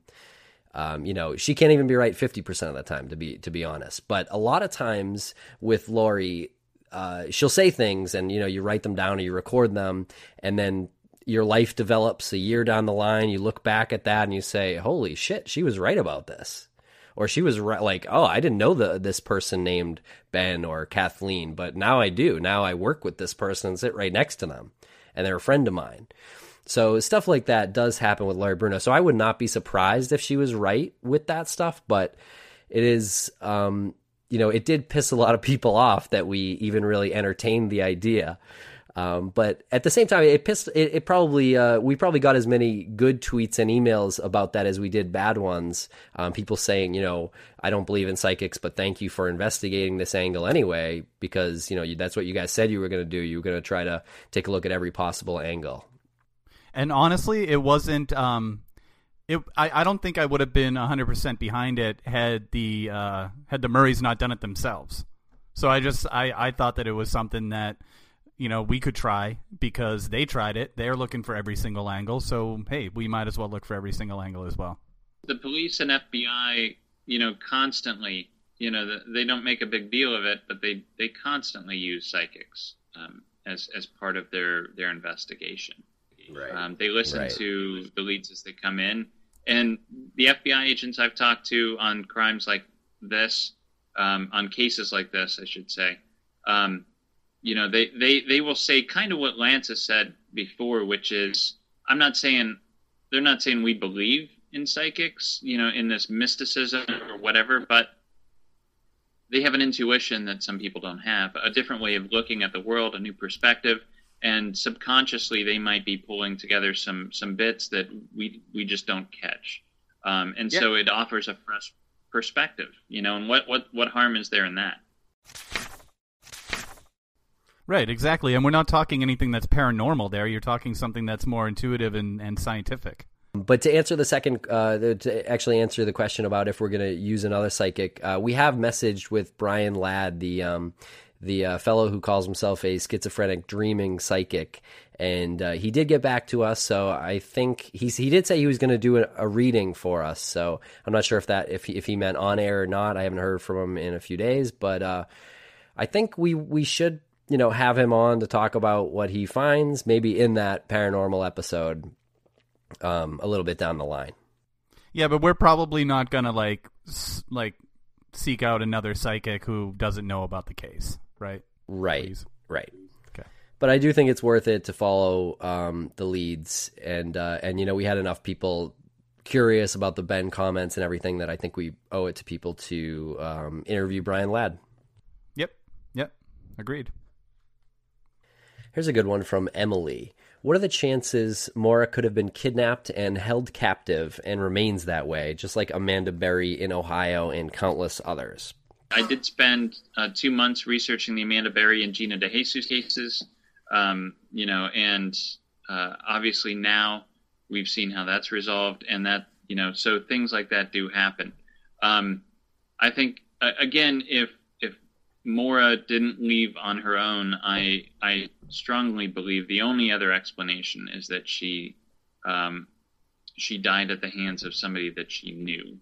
[0.74, 3.52] Um, you know, she can't even be right 50% of the time, to be to
[3.52, 4.08] be honest.
[4.08, 6.52] But a lot of times with Lori,
[6.92, 10.08] uh, she'll say things, and you know, you write them down or you record them,
[10.40, 10.90] and then
[11.26, 13.30] your life develops a year down the line.
[13.30, 16.68] You look back at that and you say, "Holy shit, she was right about this."
[17.16, 21.54] or she was like, oh, I didn't know the this person named Ben or Kathleen,
[21.54, 22.40] but now I do.
[22.40, 24.72] Now I work with this person and sit right next to them,
[25.16, 26.08] and they're a friend of mine.
[26.66, 28.78] So stuff like that does happen with Lori Bruno.
[28.78, 32.16] So I would not be surprised if she was right with that stuff, but
[32.70, 33.94] it is, um,
[34.30, 37.70] you know, it did piss a lot of people off that we even really entertained
[37.70, 38.40] the idea.
[38.96, 40.70] Um, but at the same time, it pissed.
[40.76, 44.68] It, it probably uh, we probably got as many good tweets and emails about that
[44.68, 45.90] as we did bad ones.
[46.16, 49.98] Um, people saying, you know, I don't believe in psychics, but thank you for investigating
[49.98, 53.10] this angle anyway, because you know that's what you guys said you were going to
[53.10, 53.18] do.
[53.18, 55.86] You were going to try to take a look at every possible angle.
[56.72, 58.14] And honestly, it wasn't.
[58.14, 58.62] Um,
[59.28, 59.40] it.
[59.58, 63.30] I, I don't think I would have been hundred percent behind it had the uh,
[63.48, 65.04] had the Murrays not done it themselves.
[65.56, 67.78] So I just I, I thought that it was something that
[68.38, 70.76] you know, we could try because they tried it.
[70.76, 72.20] They're looking for every single angle.
[72.20, 74.80] So, hey, we might as well look for every single angle as well.
[75.28, 76.76] The police and FBI,
[77.06, 80.84] you know, constantly, you know, they don't make a big deal of it, but they,
[80.98, 85.76] they constantly use psychics um, as, as part of their, their investigation.
[86.32, 86.52] Right.
[86.54, 87.32] Um, they listen right.
[87.32, 89.08] to the leads as they come in.
[89.46, 89.78] And
[90.16, 92.64] the FBI agents I've talked to on crimes like
[93.02, 93.54] this,
[93.98, 95.98] um, on cases like this, I should say,
[96.48, 96.86] um,
[97.44, 101.12] you know, they, they, they will say kind of what Lance has said before, which
[101.12, 102.58] is, I'm not saying,
[103.12, 107.90] they're not saying we believe in psychics, you know, in this mysticism or whatever, but
[109.30, 112.54] they have an intuition that some people don't have, a different way of looking at
[112.54, 113.80] the world, a new perspective,
[114.22, 119.08] and subconsciously they might be pulling together some some bits that we we just don't
[119.12, 119.64] catch,
[120.06, 120.60] um, and yeah.
[120.60, 121.74] so it offers a fresh
[122.12, 123.18] perspective, you know.
[123.18, 124.78] And what what what harm is there in that?
[127.66, 128.36] Right, exactly.
[128.36, 130.28] And we're not talking anything that's paranormal there.
[130.28, 133.08] You're talking something that's more intuitive and, and scientific.
[133.34, 136.82] But to answer the second, uh, to actually answer the question about if we're going
[136.82, 140.74] to use another psychic, uh, we have messaged with Brian Ladd, the um,
[141.20, 144.62] the uh, fellow who calls himself a schizophrenic dreaming psychic,
[145.00, 146.62] and uh, he did get back to us.
[146.62, 149.74] So I think he he did say he was going to do a, a, reading
[149.74, 150.22] for us.
[150.22, 152.98] So I'm not sure if that if he, if he meant on air or not.
[152.98, 155.06] I haven't heard from him in a few days, but uh,
[155.76, 157.00] I think we we should
[157.30, 161.26] you know, have him on to talk about what he finds, maybe in that paranormal
[161.26, 161.92] episode,
[162.82, 164.12] um, a little bit down the line.
[164.92, 166.68] Yeah, but we're probably not gonna like
[167.30, 167.56] like
[168.14, 171.42] seek out another psychic who doesn't know about the case, right?
[171.68, 172.26] Right, Please.
[172.48, 172.72] right.
[173.10, 173.28] Okay.
[173.60, 177.60] But I do think it's worth it to follow um, the leads, and uh, and
[177.60, 178.76] you know, we had enough people
[179.24, 182.56] curious about the Ben comments and everything that I think we owe it to people
[182.56, 184.60] to um, interview Brian Ladd.
[185.36, 185.52] Yep.
[185.94, 186.14] Yep.
[186.58, 186.92] Agreed.
[188.74, 190.16] Here's a good one from Emily.
[190.42, 195.08] What are the chances Maura could have been kidnapped and held captive and remains that
[195.08, 198.56] way, just like Amanda Berry in Ohio and countless others?
[198.90, 203.24] I did spend uh, two months researching the Amanda Berry and Gina DeJesus cases,
[203.72, 205.16] um, you know, and
[205.70, 207.06] uh, obviously now
[207.52, 211.32] we've seen how that's resolved, and that you know, so things like that do happen.
[211.84, 212.24] Um,
[212.80, 214.32] I think uh, again, if
[215.26, 221.08] Maura didn't leave on her own, I I strongly believe the only other explanation is
[221.08, 221.76] that she
[222.26, 222.68] um,
[223.38, 225.78] she died at the hands of somebody that she knew.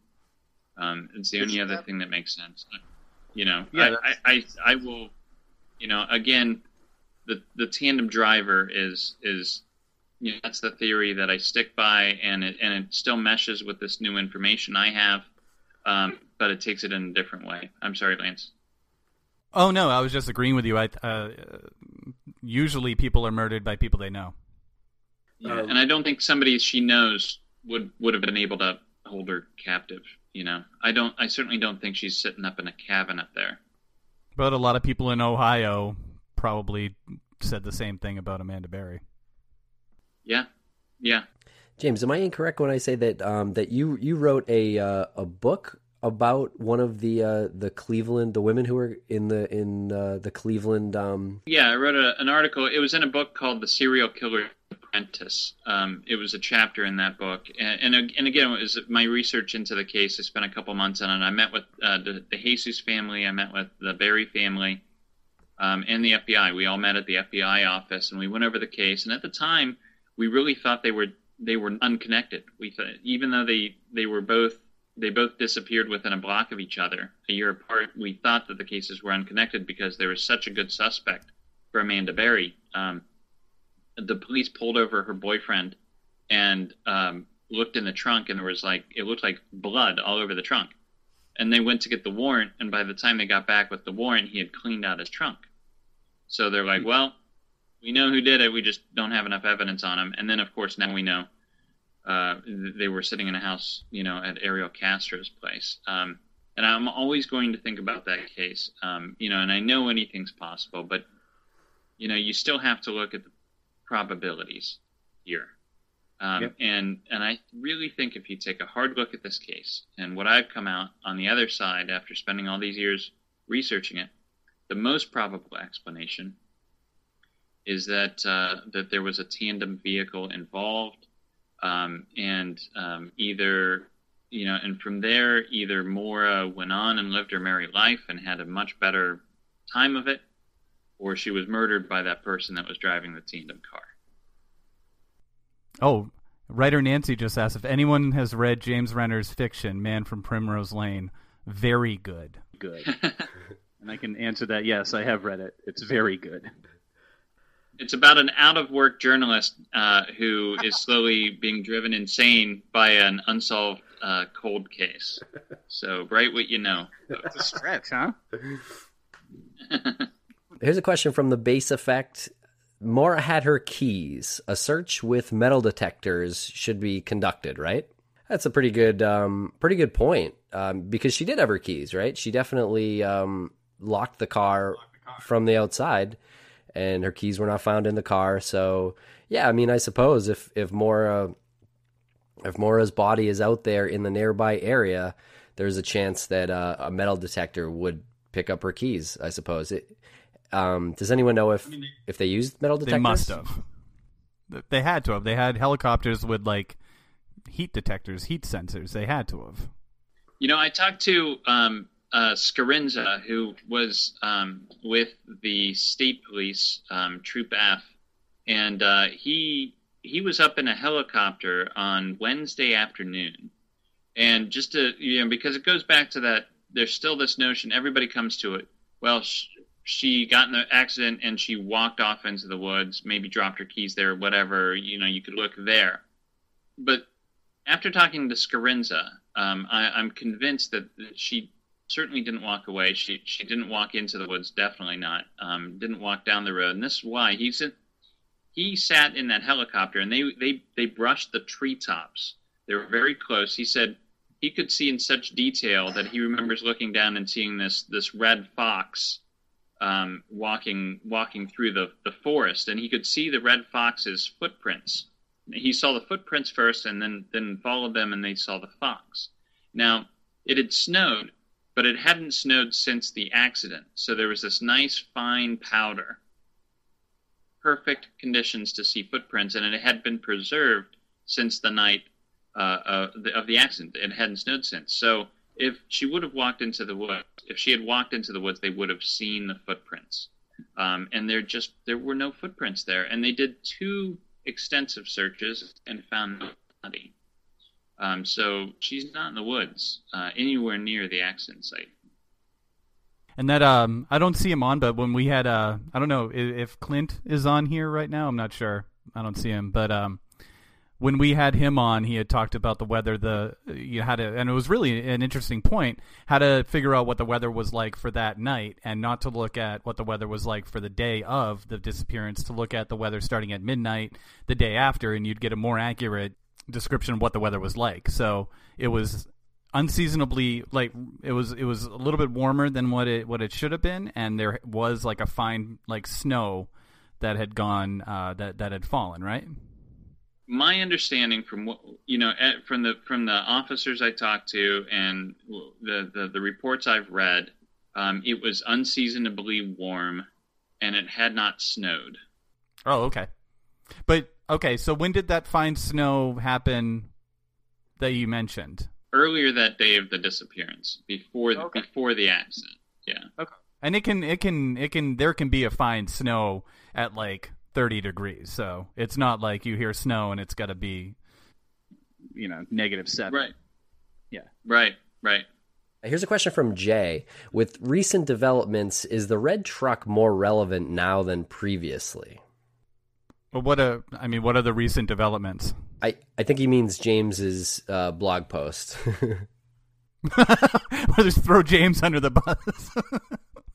[0.77, 2.65] Um, it's the only other thing that makes sense.
[3.33, 5.09] You know, yeah, I, I, I, I will.
[5.79, 6.61] You know, again,
[7.25, 9.63] the the tandem driver is is
[10.19, 13.63] you know that's the theory that I stick by, and it and it still meshes
[13.63, 15.21] with this new information I have,
[15.85, 17.69] um, but it takes it in a different way.
[17.81, 18.51] I'm sorry, Lance.
[19.53, 20.77] Oh no, I was just agreeing with you.
[20.77, 21.29] I uh,
[22.41, 24.33] usually people are murdered by people they know.
[25.39, 29.29] Yeah, and I don't think somebody she knows would would have been able to hold
[29.29, 30.01] her captive.
[30.33, 31.13] You know, I don't.
[31.17, 33.59] I certainly don't think she's sitting up in a cabin up there.
[34.37, 35.97] But a lot of people in Ohio
[36.35, 36.95] probably
[37.41, 39.01] said the same thing about Amanda Berry.
[40.23, 40.45] Yeah,
[41.01, 41.23] yeah.
[41.77, 45.05] James, am I incorrect when I say that um, that you you wrote a uh,
[45.15, 49.51] a book about one of the uh, the Cleveland the women who were in the
[49.53, 51.41] in uh, the Cleveland um...
[51.45, 52.67] Yeah, I wrote a, an article.
[52.67, 55.53] It was in a book called The Serial Killer Apprentice.
[55.65, 59.03] Um, it was a chapter in that book, and, and, and again, it was my
[59.03, 60.19] research into the case.
[60.19, 61.23] I spent a couple months on it.
[61.23, 63.27] I met with uh, the, DeJesus family.
[63.27, 64.81] I met with the Berry family,
[65.59, 66.55] um, and the FBI.
[66.55, 69.05] We all met at the FBI office, and we went over the case.
[69.05, 69.77] And at the time,
[70.17, 72.43] we really thought they were they were unconnected.
[72.59, 74.57] We thought, even though they they were both
[75.01, 77.89] they both disappeared within a block of each other a year apart.
[77.97, 81.25] We thought that the cases were unconnected because there was such a good suspect
[81.71, 82.55] for Amanda Berry.
[82.75, 83.01] Um,
[83.97, 85.75] the police pulled over her boyfriend
[86.29, 90.17] and um, looked in the trunk, and there was like it looked like blood all
[90.17, 90.69] over the trunk.
[91.37, 93.83] And they went to get the warrant, and by the time they got back with
[93.83, 95.39] the warrant, he had cleaned out his trunk.
[96.27, 97.15] So they're like, "Well,
[97.81, 98.53] we know who did it.
[98.53, 101.25] We just don't have enough evidence on him." And then, of course, now we know
[102.05, 102.35] uh,
[102.77, 105.77] they were sitting in a house, you know, at Ariel Castro's place.
[105.87, 106.19] Um,
[106.57, 109.89] and I'm always going to think about that case, um, you know, and I know
[109.89, 111.05] anything's possible, but,
[111.97, 113.31] you know, you still have to look at the
[113.85, 114.77] probabilities
[115.23, 115.47] here.
[116.19, 116.55] Um, yep.
[116.59, 120.15] And and I really think if you take a hard look at this case and
[120.15, 123.11] what I've come out on the other side after spending all these years
[123.47, 124.09] researching it,
[124.67, 126.35] the most probable explanation
[127.65, 131.07] is that uh, that there was a tandem vehicle involved
[131.61, 133.83] um, and um, either
[134.31, 138.19] you know, and from there, either Maura went on and lived her merry life and
[138.19, 139.19] had a much better
[139.71, 140.21] time of it,
[140.97, 143.83] or she was murdered by that person that was driving the tandem car.
[145.81, 146.11] Oh,
[146.47, 151.11] writer Nancy just asked if anyone has read James Renner's fiction, Man from Primrose Lane.
[151.45, 152.37] Very good.
[152.57, 152.85] Good.
[153.81, 154.63] and I can answer that.
[154.63, 155.55] Yes, I have read it.
[155.65, 156.49] It's very good.
[157.81, 162.91] It's about an out of work journalist uh, who is slowly being driven insane by
[162.91, 165.19] an unsolved uh, cold case.
[165.67, 166.85] So, write what you know.
[167.09, 168.11] It's a stretch, huh?
[170.61, 172.29] Here's a question from the base effect.
[172.79, 174.39] Maura had her keys.
[174.47, 177.87] A search with metal detectors should be conducted, right?
[178.29, 180.35] That's a pretty good, um, pretty good point.
[180.53, 182.15] Um, because she did have her keys, right?
[182.15, 184.75] She definitely um, locked the locked the car
[185.21, 186.17] from the outside
[186.75, 188.39] and her keys were not found in the car.
[188.39, 188.95] So
[189.29, 191.33] yeah, I mean, I suppose if if Maura
[192.43, 195.15] if Maura's body is out there in the nearby area,
[195.55, 199.17] there's a chance that uh, a metal detector would pick up her keys.
[199.21, 199.71] I suppose.
[199.71, 199.95] It,
[200.51, 202.93] um, does anyone know if I mean, if they used metal detectors?
[202.93, 203.63] They must have.
[204.69, 205.23] They had to have.
[205.23, 206.77] They had helicopters with like
[207.49, 208.91] heat detectors, heat sensors.
[208.91, 209.69] They had to have.
[210.39, 215.09] You know, I talked to um, uh, Scarinza, who was um, with
[215.41, 217.83] the state police, um, Troop F,
[218.47, 223.49] and uh, he he was up in a helicopter on Wednesday afternoon,
[224.15, 227.71] and just to you know, because it goes back to that, there's still this notion.
[227.71, 228.67] Everybody comes to it.
[228.99, 229.47] Well, sh-
[229.83, 233.65] she got in the accident and she walked off into the woods, maybe dropped her
[233.65, 234.75] keys there, whatever.
[234.75, 236.01] You know, you could look there,
[236.77, 237.07] but
[237.67, 241.51] after talking to Scarinza, um, I, I'm convinced that she
[241.93, 242.93] certainly didn't walk away.
[242.93, 244.51] She she didn't walk into the woods.
[244.51, 245.25] Definitely not.
[245.39, 246.75] Um, didn't walk down the road.
[246.75, 247.73] And this is why he's in,
[248.53, 252.35] he sat in that helicopter and they they they brushed the treetops.
[252.67, 253.55] They were very close.
[253.55, 253.97] He said
[254.39, 258.15] he could see in such detail that he remembers looking down and seeing this this
[258.15, 259.19] red fox
[259.81, 265.07] um, walking walking through the the forest, and he could see the red fox's footprints.
[265.51, 269.29] He saw the footprints first, and then then followed them, and they saw the fox.
[269.73, 270.07] Now
[270.45, 271.31] it had snowed,
[271.81, 273.83] but it hadn't snowed since the accident.
[273.95, 276.19] So there was this nice fine powder.
[277.59, 282.03] Perfect conditions to see footprints, and it had been preserved since the night
[282.55, 283.95] uh, of, the, of the accident.
[283.95, 284.93] It hadn't snowed since.
[284.93, 285.25] So
[285.55, 288.59] if she would have walked into the woods, if she had walked into the woods,
[288.59, 290.29] they would have seen the footprints.
[290.77, 293.05] Um, and there just there were no footprints there.
[293.05, 296.49] And they did two extensive searches and found no
[296.83, 297.15] body.
[298.01, 301.89] Um, so she's not in the woods uh, anywhere near the accident site.
[303.37, 306.09] And that um, I don't see him on, but when we had uh, I don't
[306.09, 308.27] know if Clint is on here right now.
[308.27, 308.85] I'm not sure.
[309.15, 310.19] I don't see him, but um,
[310.99, 313.17] when we had him on, he had talked about the weather.
[313.17, 315.99] The you had to, and it was really an interesting point.
[316.27, 319.29] How to figure out what the weather was like for that night, and not to
[319.29, 322.43] look at what the weather was like for the day of the disappearance.
[322.43, 325.55] To look at the weather starting at midnight the day after, and you'd get a
[325.55, 326.33] more accurate
[326.69, 328.09] description of what the weather was like.
[328.09, 328.47] So
[328.77, 329.27] it was
[329.73, 330.91] unseasonably like
[331.23, 333.81] it was it was a little bit warmer than what it what it should have
[333.81, 336.67] been, and there was like a fine like snow
[337.19, 339.47] that had gone uh, that that had fallen, right?
[340.51, 342.33] my understanding from what you know
[342.67, 345.33] from the from the officers I talked to and
[345.81, 347.51] the the, the reports I've read,
[347.95, 350.25] um, it was unseasonably warm,
[350.81, 352.17] and it had not snowed.
[352.85, 353.27] Oh, okay.
[354.05, 357.09] But okay, so when did that fine snow happen
[357.99, 358.87] that you mentioned?
[359.13, 361.81] Earlier that day of the disappearance, before the, Okay.
[361.81, 362.77] before the accident.
[363.05, 363.19] Yeah.
[363.39, 363.53] Okay.
[363.81, 366.63] And it can it can it can there can be a fine snow
[366.95, 368.51] at like 30 degrees.
[368.51, 371.15] So it's not like you hear snow and it's got to be
[372.33, 373.33] You know, negative seven.
[373.33, 373.53] Right.
[374.29, 374.41] Yeah.
[374.65, 374.93] Right.
[375.21, 375.45] Right.
[376.03, 377.25] Here's a question from Jay.
[377.51, 382.39] With recent developments, is the red truck more relevant now than previously?
[383.53, 385.73] Well, what a I mean, what are the recent developments?
[386.01, 388.97] I, I think he means James's uh, blog post.
[390.23, 392.57] We'll just throw James under the bus.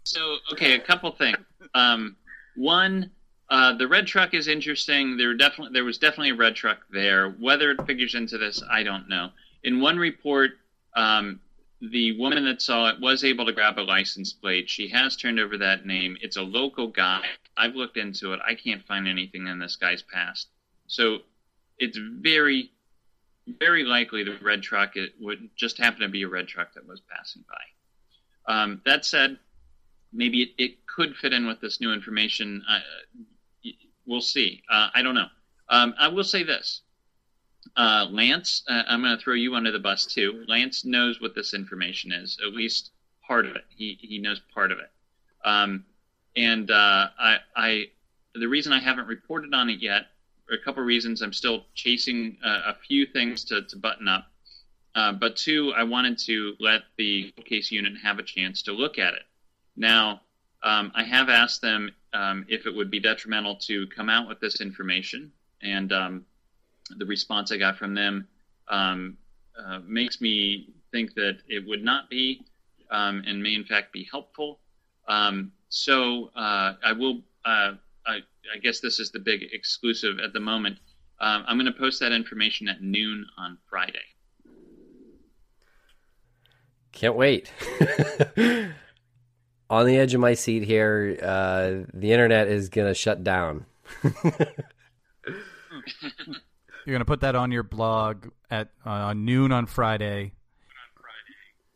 [0.04, 1.36] So, okay, a couple things.
[1.74, 2.14] Um,
[2.54, 3.10] one,
[3.50, 5.16] uh, the red truck is interesting.
[5.16, 7.32] There were definitely there was definitely a red truck there.
[7.32, 9.30] Whether it figures into this, I don't know.
[9.64, 10.52] In one report,
[10.94, 11.40] um,
[11.90, 14.68] the woman that saw it was able to grab a license plate.
[14.68, 16.16] She has turned over that name.
[16.20, 17.24] It's a local guy.
[17.56, 18.40] I've looked into it.
[18.46, 20.48] I can't find anything in this guy's past.
[20.86, 21.18] So
[21.78, 22.70] it's very,
[23.46, 26.86] very likely the red truck it would just happen to be a red truck that
[26.86, 28.52] was passing by.
[28.52, 29.38] Um, that said,
[30.12, 32.62] maybe it, it could fit in with this new information.
[32.68, 32.80] Uh,
[34.06, 34.62] we'll see.
[34.70, 35.28] Uh, I don't know.
[35.68, 36.82] Um, I will say this.
[37.76, 40.44] Uh, Lance, uh, I'm going to throw you under the bus too.
[40.48, 42.90] Lance knows what this information is, at least
[43.26, 43.64] part of it.
[43.68, 44.90] He he knows part of it.
[45.44, 45.84] Um,
[46.36, 47.84] and uh, I, I,
[48.34, 50.08] the reason I haven't reported on it yet,
[50.52, 51.22] a couple of reasons.
[51.22, 54.26] I'm still chasing uh, a few things to, to button up.
[54.94, 58.98] Uh, but two, I wanted to let the case unit have a chance to look
[58.98, 59.22] at it.
[59.76, 60.22] Now,
[60.62, 64.40] um, I have asked them um, if it would be detrimental to come out with
[64.40, 66.24] this information, and um,
[66.98, 68.26] the response I got from them
[68.68, 69.16] um,
[69.58, 72.44] uh, makes me think that it would not be,
[72.90, 74.60] um, and may in fact be helpful.
[75.08, 77.22] Um, so uh, I will.
[77.44, 77.72] Uh,
[78.06, 78.18] I,
[78.54, 80.78] I guess this is the big exclusive at the moment.
[81.20, 83.98] Um, I'm going to post that information at noon on Friday.
[86.92, 87.52] Can't wait.
[89.68, 93.66] On the edge of my seat here, uh, the internet is going to shut down.
[96.86, 100.30] You're going to put that on your blog at uh, noon on Friday.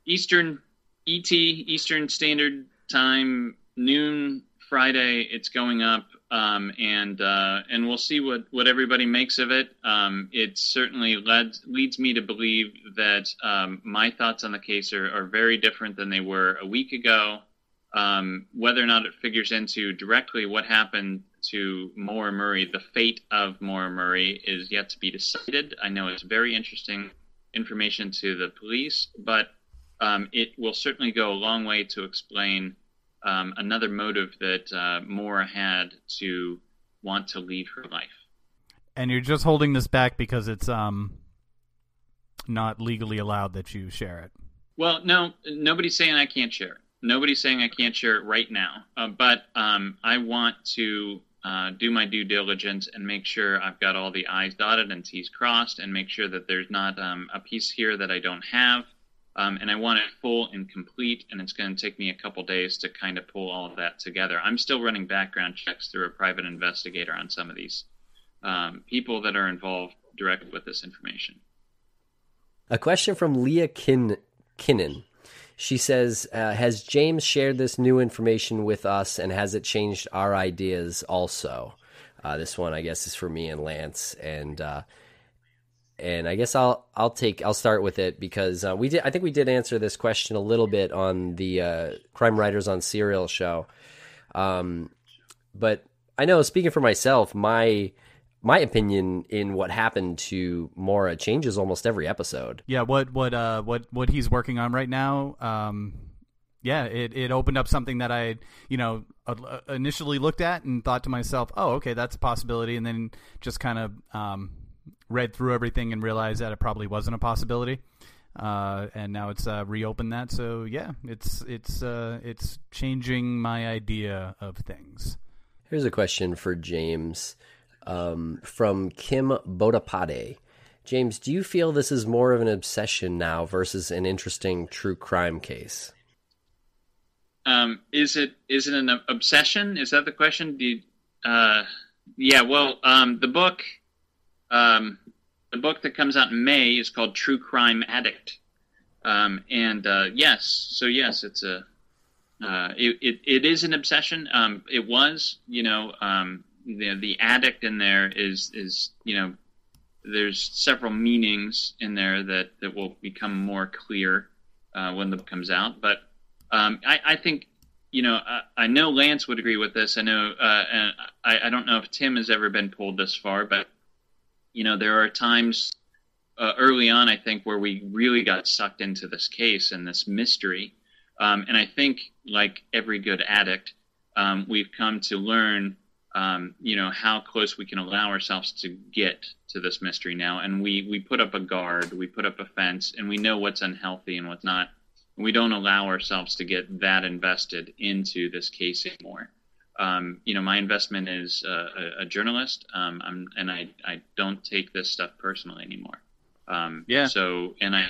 [0.06, 0.60] Eastern
[1.08, 5.22] ET Eastern Standard Time noon Friday.
[5.22, 9.70] It's going up, um, and uh, and we'll see what what everybody makes of it.
[9.82, 14.92] Um, it certainly led, leads me to believe that um, my thoughts on the case
[14.92, 17.40] are, are very different than they were a week ago.
[17.92, 23.20] Um, whether or not it figures into directly what happened to Maura Murray, the fate
[23.30, 25.74] of Maura Murray, is yet to be decided.
[25.82, 27.10] I know it's very interesting
[27.54, 29.48] information to the police, but
[30.00, 32.76] um, it will certainly go a long way to explain
[33.24, 36.58] um, another motive that uh, Maura had to
[37.02, 38.08] want to leave her life.
[38.96, 41.18] And you're just holding this back because it's um
[42.48, 44.32] not legally allowed that you share it.
[44.76, 46.80] Well, no, nobody's saying I can't share it.
[47.02, 48.84] Nobody's saying I can't share it right now.
[48.96, 53.80] Uh, but um, I want to uh, do my due diligence and make sure I've
[53.80, 57.28] got all the I's dotted and T's crossed and make sure that there's not um,
[57.32, 58.84] a piece here that I don't have.
[59.36, 62.14] Um, and I want it full and complete, and it's going to take me a
[62.14, 64.40] couple days to kind of pull all of that together.
[64.42, 67.84] I'm still running background checks through a private investigator on some of these
[68.42, 71.36] um, people that are involved directly with this information.
[72.68, 74.18] A question from Leah Kin-
[74.58, 75.04] Kinnan.
[75.60, 80.08] She says, uh, Has James shared this new information with us and has it changed
[80.10, 81.74] our ideas also?
[82.24, 84.14] Uh, this one, I guess, is for me and Lance.
[84.14, 84.84] And, uh,
[85.98, 89.10] and I guess I'll I'll take I'll start with it because uh, we did I
[89.10, 92.80] think we did answer this question a little bit on the uh, Crime Writers on
[92.80, 93.66] Serial show,
[94.34, 94.88] um,
[95.54, 95.84] but
[96.16, 97.92] I know speaking for myself, my
[98.42, 102.62] my opinion in what happened to Maura changes almost every episode.
[102.66, 105.36] Yeah, what what uh what what he's working on right now.
[105.40, 105.94] Um,
[106.62, 108.36] yeah, it it opened up something that I
[108.68, 112.76] you know uh, initially looked at and thought to myself, oh, okay, that's a possibility,
[112.76, 113.10] and then
[113.40, 114.50] just kind of um,
[115.08, 117.80] read through everything and realized that it probably wasn't a possibility.
[118.36, 123.68] Uh, and now it's uh, reopened that, so yeah, it's it's uh, it's changing my
[123.68, 125.18] idea of things.
[125.68, 127.36] Here's a question for James
[127.86, 130.36] um, from Kim Bodapade.
[130.84, 134.96] James, do you feel this is more of an obsession now versus an interesting true
[134.96, 135.92] crime case?
[137.46, 139.76] Um, is it is it an obsession?
[139.76, 140.56] Is that the question?
[140.58, 140.80] You,
[141.24, 141.64] uh,
[142.16, 142.42] yeah.
[142.42, 143.62] Well, um, the book,
[144.50, 144.98] um,
[145.52, 148.38] the book that comes out in May is called True Crime Addict,
[149.04, 151.64] um, and uh, yes, so yes, it's a
[152.42, 154.28] uh, it, it, it is an obsession.
[154.32, 159.34] Um, it was, you know, um, the the addict in there is is you know,
[160.04, 164.28] there's several meanings in there that that will become more clear
[164.74, 165.80] uh, when the book comes out.
[165.80, 165.98] But
[166.52, 167.46] um, I, I think,
[167.90, 169.98] you know, I, I, know Lance would agree with this.
[169.98, 170.92] I know, uh, and
[171.24, 173.68] I, I don't know if Tim has ever been pulled this far, but
[174.52, 175.72] you know, there are times
[176.38, 180.08] uh, early on, I think, where we really got sucked into this case and this
[180.08, 180.74] mystery.
[181.20, 183.74] Um, and I think, like every good addict,
[184.16, 185.76] um, we've come to learn,
[186.14, 190.40] um, you know, how close we can allow ourselves to get to this mystery now.
[190.40, 193.38] And we we put up a guard, we put up a fence, and we know
[193.38, 194.68] what's unhealthy and what's not.
[195.16, 199.30] And we don't allow ourselves to get that invested into this case anymore.
[199.78, 203.00] Um, you know, my investment is uh, a, a, journalist, um,
[203.36, 206.02] and I, I don't take this stuff personally anymore.
[206.46, 207.06] Um, yeah.
[207.06, 207.86] So, and I,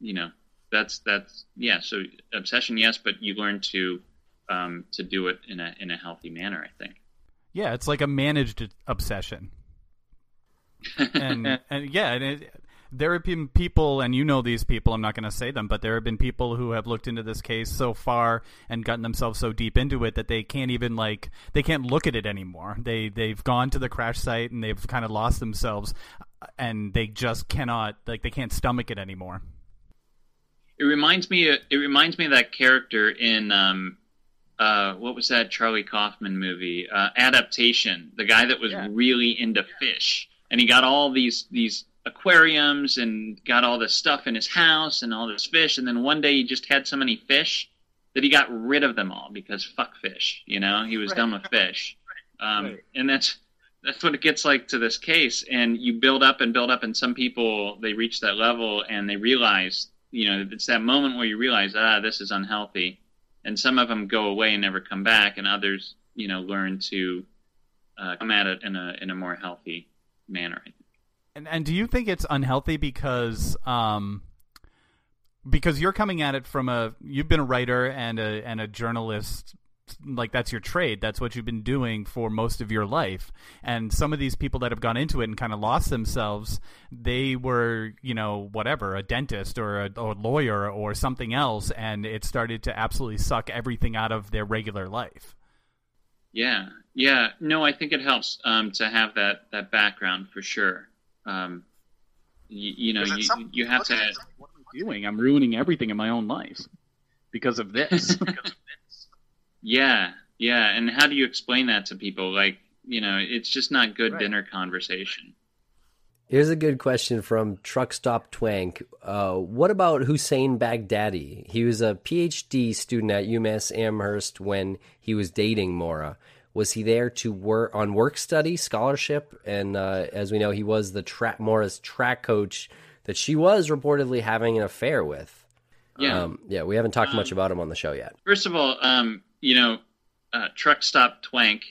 [0.00, 0.30] you know,
[0.70, 1.80] that's that's yeah.
[1.80, 2.02] So
[2.32, 4.00] obsession, yes, but you learn to
[4.48, 6.64] um, to do it in a in a healthy manner.
[6.64, 6.94] I think.
[7.54, 9.50] Yeah, it's like a managed obsession.
[10.98, 12.54] and and yeah, and it,
[12.90, 14.92] there have been people, and you know these people.
[14.92, 17.22] I'm not going to say them, but there have been people who have looked into
[17.22, 20.96] this case so far and gotten themselves so deep into it that they can't even
[20.96, 22.76] like they can't look at it anymore.
[22.78, 25.94] They they've gone to the crash site and they've kind of lost themselves,
[26.58, 29.42] and they just cannot like they can't stomach it anymore.
[30.76, 31.48] It reminds me.
[31.48, 33.98] It reminds me of that character in um,
[34.58, 36.88] uh, what was that Charlie Kaufman movie?
[36.88, 38.12] Uh, Adaptation.
[38.16, 38.86] The guy that was yeah.
[38.90, 44.26] really into fish, and he got all these these aquariums and got all this stuff
[44.26, 46.96] in his house and all this fish, and then one day he just had so
[46.96, 47.70] many fish
[48.14, 50.42] that he got rid of them all because fuck fish.
[50.46, 51.16] You know, he was right.
[51.16, 51.96] done with fish,
[52.40, 52.80] um, right.
[52.94, 53.38] and that's
[53.82, 55.44] that's what it gets like to this case.
[55.50, 59.10] And you build up and build up, and some people they reach that level and
[59.10, 63.00] they realize, you know, it's that moment where you realize, ah, this is unhealthy,
[63.44, 66.78] and some of them go away and never come back, and others, you know, learn
[66.90, 67.24] to
[67.98, 69.88] uh, come at it in a in a more healthy
[70.28, 70.62] manner.
[71.34, 74.22] And and do you think it's unhealthy because um
[75.48, 78.66] because you're coming at it from a you've been a writer and a and a
[78.66, 79.54] journalist
[80.04, 81.00] like that's your trade.
[81.00, 83.32] That's what you've been doing for most of your life.
[83.62, 86.60] And some of these people that have gone into it and kind of lost themselves
[86.92, 91.72] they were you know whatever a dentist or a, or a lawyer or something else
[91.72, 95.34] and it started to absolutely suck everything out of their regular life.
[96.32, 96.68] Yeah.
[96.94, 97.28] Yeah.
[97.40, 100.88] No i think it helps um, to have that that background for sure.
[101.26, 101.64] Um,
[102.48, 103.94] you, you, know, you, you have to.
[104.36, 105.06] What am I doing?
[105.06, 106.60] I'm ruining everything in my own life
[107.30, 108.16] because of this.
[109.64, 110.76] yeah, yeah.
[110.76, 112.32] And how do you explain that to people?
[112.32, 114.20] Like, you know, it's just not good right.
[114.20, 115.34] dinner conversation.
[116.26, 118.82] Here's a good question from Truck Stop Twank.
[119.02, 121.50] Uh, what about Hussein Baghdadi?
[121.50, 126.16] He was a PhD student at UMass Amherst when he was dating Maura.
[126.52, 129.38] Was he there to work on work study scholarship?
[129.44, 132.70] And uh, as we know, he was the track Maura's track coach
[133.04, 135.44] that she was reportedly having an affair with.
[135.98, 136.62] Yeah, um, yeah.
[136.62, 138.16] We haven't talked um, much about him on the show yet.
[138.24, 139.78] First of all, um, you know,
[140.32, 141.62] uh, truck stop twank.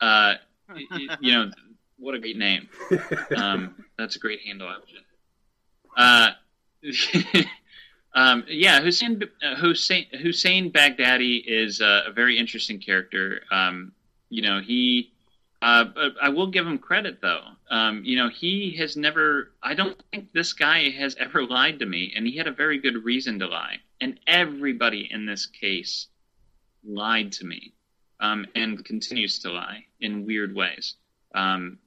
[0.00, 0.34] Uh,
[1.20, 1.50] you know,
[1.98, 2.68] what a great name.
[3.36, 4.74] Um, that's a great handle.
[5.96, 6.30] Uh,
[8.14, 13.42] um, yeah, Hussein, uh, Hussein Hussein Baghdadi is a, a very interesting character.
[13.50, 13.92] Um,
[14.28, 15.12] you know, he.
[15.62, 15.84] Uh,
[16.20, 17.44] I will give him credit though.
[17.70, 19.52] Um, you know, he has never.
[19.62, 22.78] I don't think this guy has ever lied to me, and he had a very
[22.78, 23.76] good reason to lie.
[24.00, 26.08] And everybody in this case
[26.86, 27.72] lied to me,
[28.20, 30.94] um, and continues to lie in weird ways.
[31.34, 31.78] Um,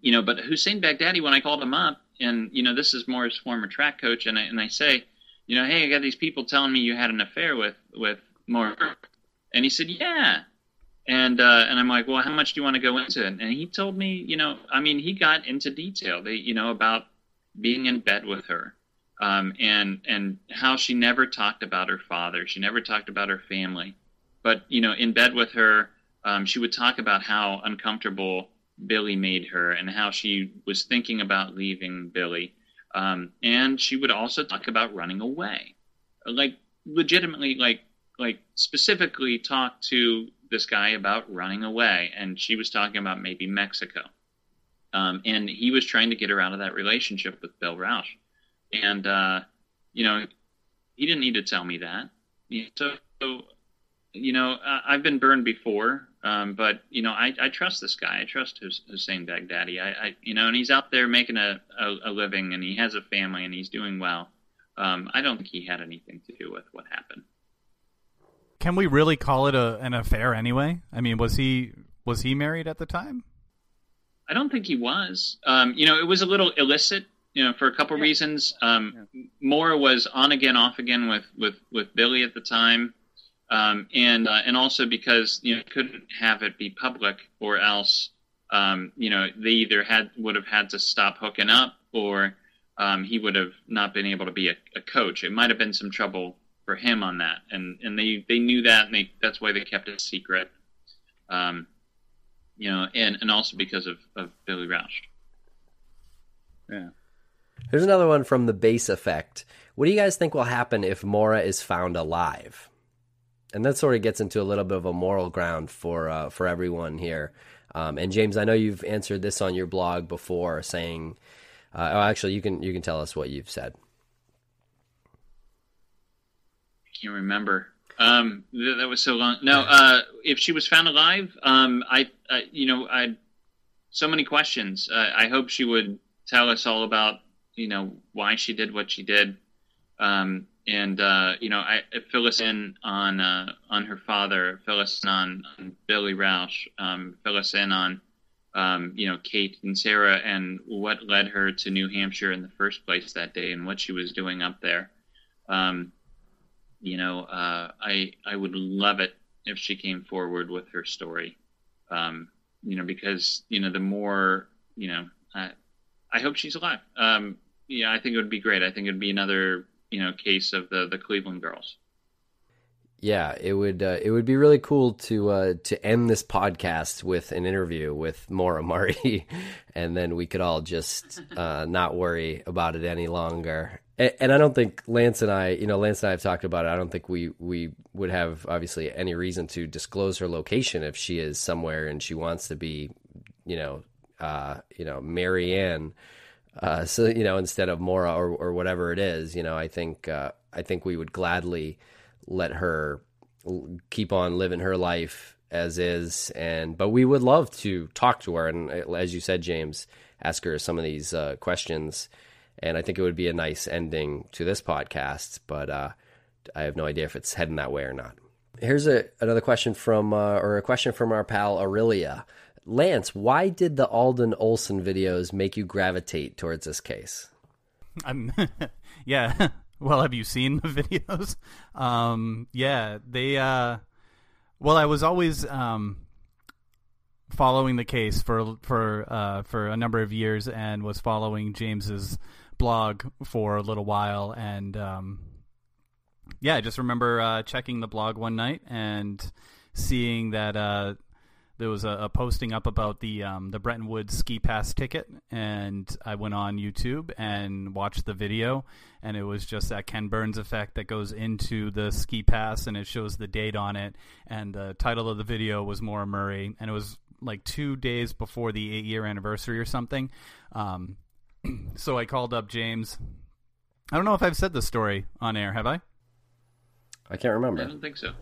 [0.00, 3.08] you know, but Hussein Baghdadi, when I called him up, and you know, this is
[3.08, 5.04] more his former track coach, and I, and I say,
[5.46, 8.18] you know, hey, I got these people telling me you had an affair with with
[8.46, 8.96] Maura,
[9.52, 10.42] and he said, yeah,
[11.06, 13.26] and uh, and I'm like, well, how much do you want to go into it?
[13.26, 16.70] And he told me, you know, I mean, he got into detail, they, you know,
[16.70, 17.04] about
[17.60, 18.74] being in bed with her,
[19.20, 23.42] um, and and how she never talked about her father, she never talked about her
[23.48, 23.94] family,
[24.44, 25.90] but you know, in bed with her,
[26.24, 28.50] um, she would talk about how uncomfortable
[28.86, 32.54] Billy made her and how she was thinking about leaving Billy,
[32.94, 35.74] um, and she would also talk about running away,
[36.26, 37.80] like legitimately, like
[38.18, 43.46] like specifically talk to this guy about running away, and she was talking about maybe
[43.46, 44.02] Mexico.
[44.94, 48.16] um, and he was trying to get her out of that relationship with Bill Rausch,
[48.72, 49.40] and uh,
[49.92, 50.26] you know,
[50.96, 52.10] he didn't need to tell me that.
[52.76, 53.42] So, so
[54.14, 58.20] you know, I've been burned before, um, but you know, I, I trust this guy.
[58.20, 59.80] I trust Hussein Baghdadi.
[59.80, 62.76] I, I, you know, and he's out there making a, a, a living, and he
[62.76, 64.28] has a family, and he's doing well.
[64.76, 67.22] Um, I don't think he had anything to do with what happened.
[68.60, 70.80] Can we really call it a, an affair anyway?
[70.92, 71.72] I mean, was he
[72.04, 73.24] was he married at the time?
[74.28, 75.38] I don't think he was.
[75.44, 77.04] Um, you know, it was a little illicit.
[77.34, 78.04] You know, for a couple yeah.
[78.04, 78.54] reasons.
[78.62, 79.22] Um, yeah.
[79.40, 82.94] Maura was on again, off again with with with Billy at the time,
[83.54, 88.10] um, and uh, and also because you know couldn't have it be public, or else
[88.50, 92.34] um, you know they either had would have had to stop hooking up, or
[92.78, 95.22] um, he would have not been able to be a, a coach.
[95.22, 98.62] It might have been some trouble for him on that, and and they they knew
[98.62, 100.50] that, and they that's why they kept it secret.
[101.28, 101.68] Um,
[102.56, 105.02] you know, and and also because of of Billy Rausch.
[106.68, 106.88] Yeah.
[107.70, 109.44] Here's another one from the base effect.
[109.76, 112.68] What do you guys think will happen if Maura is found alive?
[113.54, 116.28] And that sort of gets into a little bit of a moral ground for uh,
[116.28, 117.32] for everyone here.
[117.74, 121.16] Um, and James, I know you've answered this on your blog before, saying,
[121.74, 123.74] uh, "Oh, actually, you can you can tell us what you've said."
[126.84, 127.68] I can't remember.
[127.98, 129.36] Um, th- that was so long.
[129.42, 132.10] No, uh, if she was found alive, um, I,
[132.50, 133.14] you know, I,
[133.90, 134.88] so many questions.
[134.92, 137.20] Uh, I hope she would tell us all about,
[137.54, 139.36] you know, why she did what she did,
[139.98, 144.80] um, and uh, you know, I, fill us in on uh, on her father, fill
[144.80, 148.00] us in on, on Billy Rausch, um, fill us in on,
[148.54, 152.50] um, you know, Kate and Sarah, and what led her to New Hampshire in the
[152.56, 154.90] first place that day, and what she was doing up there.
[155.48, 155.92] Um,
[156.80, 161.36] you know, uh, I I would love it if she came forward with her story.
[161.90, 162.28] Um,
[162.62, 165.50] you know, because you know the more you know, I,
[166.12, 166.80] I hope she's alive.
[166.96, 167.36] Um,
[167.68, 168.62] yeah, I think it would be great.
[168.62, 171.76] I think it would be another you know case of the the Cleveland girls.
[173.00, 177.04] Yeah, it would uh, it would be really cool to uh, to end this podcast
[177.04, 179.26] with an interview with Maura Murray,
[179.74, 184.38] and then we could all just uh, not worry about it any longer and, I
[184.38, 186.68] don't think Lance and I, you know, Lance and I have talked about it.
[186.68, 190.96] I don't think we we would have obviously any reason to disclose her location if
[190.96, 192.90] she is somewhere and she wants to be,
[193.46, 193.84] you know,
[194.20, 195.92] uh, you know, Marianne.
[196.60, 199.68] Uh, so you know, instead of Maura or or whatever it is, you know, I
[199.68, 201.78] think uh, I think we would gladly
[202.26, 203.02] let her
[203.90, 208.36] keep on living her life as is, and but we would love to talk to
[208.36, 209.86] her and, uh, as you said, James,
[210.22, 212.08] ask her some of these uh, questions
[212.58, 215.40] and I think it would be a nice ending to this podcast.
[215.46, 215.90] But uh,
[216.54, 218.16] I have no idea if it's heading that way or not.
[218.60, 222.24] Here's a, another question from, uh, or a question from our pal Aurelia.
[222.66, 227.28] Lance, why did the Alden Olson videos make you gravitate towards this case?
[228.04, 228.32] I'm,
[229.04, 229.48] yeah.
[229.80, 231.36] well, have you seen the videos?
[231.74, 233.36] Um, yeah, they.
[233.36, 233.78] Uh,
[234.58, 235.98] well, I was always um,
[237.30, 242.18] following the case for for uh, for a number of years and was following James's
[242.56, 245.18] blog for a little while, and um,
[246.40, 249.22] yeah, I just remember uh, checking the blog one night and
[249.74, 250.94] seeing that uh,
[251.58, 255.08] there was a, a, posting up about the um, the Bretton Woods ski pass ticket,
[255.30, 258.64] and I went on YouTube and watched the video,
[259.02, 262.76] and it was just that Ken Burns effect that goes into the ski pass, and
[262.76, 263.94] it shows the date on it,
[264.26, 268.12] and the title of the video was Maura Murray, and it was like two days
[268.12, 270.10] before the eight year anniversary or something.
[270.52, 270.96] Um,
[271.76, 272.98] so I called up James.
[273.92, 275.80] I don't know if I've said this story on air, have I?
[277.10, 277.62] I can't remember.
[277.62, 278.12] I don't think so.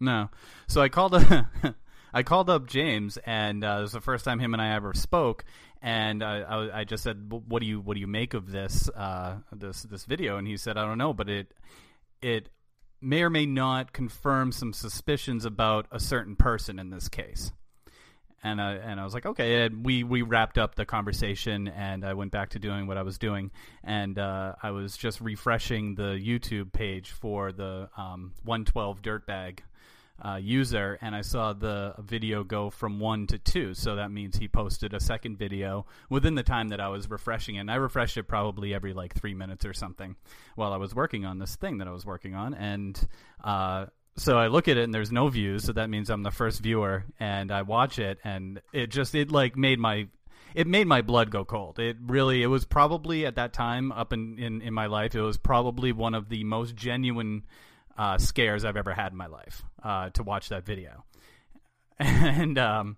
[0.00, 0.28] No.
[0.66, 1.46] So I called up,
[2.14, 4.94] I called up James, and uh, it was the first time him and I ever
[4.94, 5.44] spoke.
[5.82, 8.88] And uh, I, I, just said, "What do you what do you make of this
[8.94, 11.52] uh, this this video?" And he said, "I don't know, but it
[12.22, 12.48] it
[13.02, 17.50] may or may not confirm some suspicions about a certain person in this case."
[18.44, 19.64] and I, and I was like, okay.
[19.64, 23.02] And we we wrapped up the conversation, and I went back to doing what I
[23.02, 23.50] was doing,
[23.82, 29.60] and uh, I was just refreshing the YouTube page for the um, 112 Dirtbag
[30.22, 33.74] uh, user, and I saw the video go from one to two.
[33.74, 37.56] So that means he posted a second video within the time that I was refreshing
[37.56, 37.60] it.
[37.60, 40.16] And I refreshed it probably every like three minutes or something
[40.54, 43.08] while I was working on this thing that I was working on, and.
[43.42, 43.86] Uh,
[44.16, 46.60] so I look at it and there's no views, so that means I'm the first
[46.60, 50.06] viewer, and I watch it, and it just it like made my
[50.54, 51.80] it made my blood go cold.
[51.80, 55.20] It really it was probably at that time up in in, in my life, it
[55.20, 57.42] was probably one of the most genuine
[57.96, 61.04] uh, scares I've ever had in my life uh, to watch that video,
[61.98, 62.96] and um,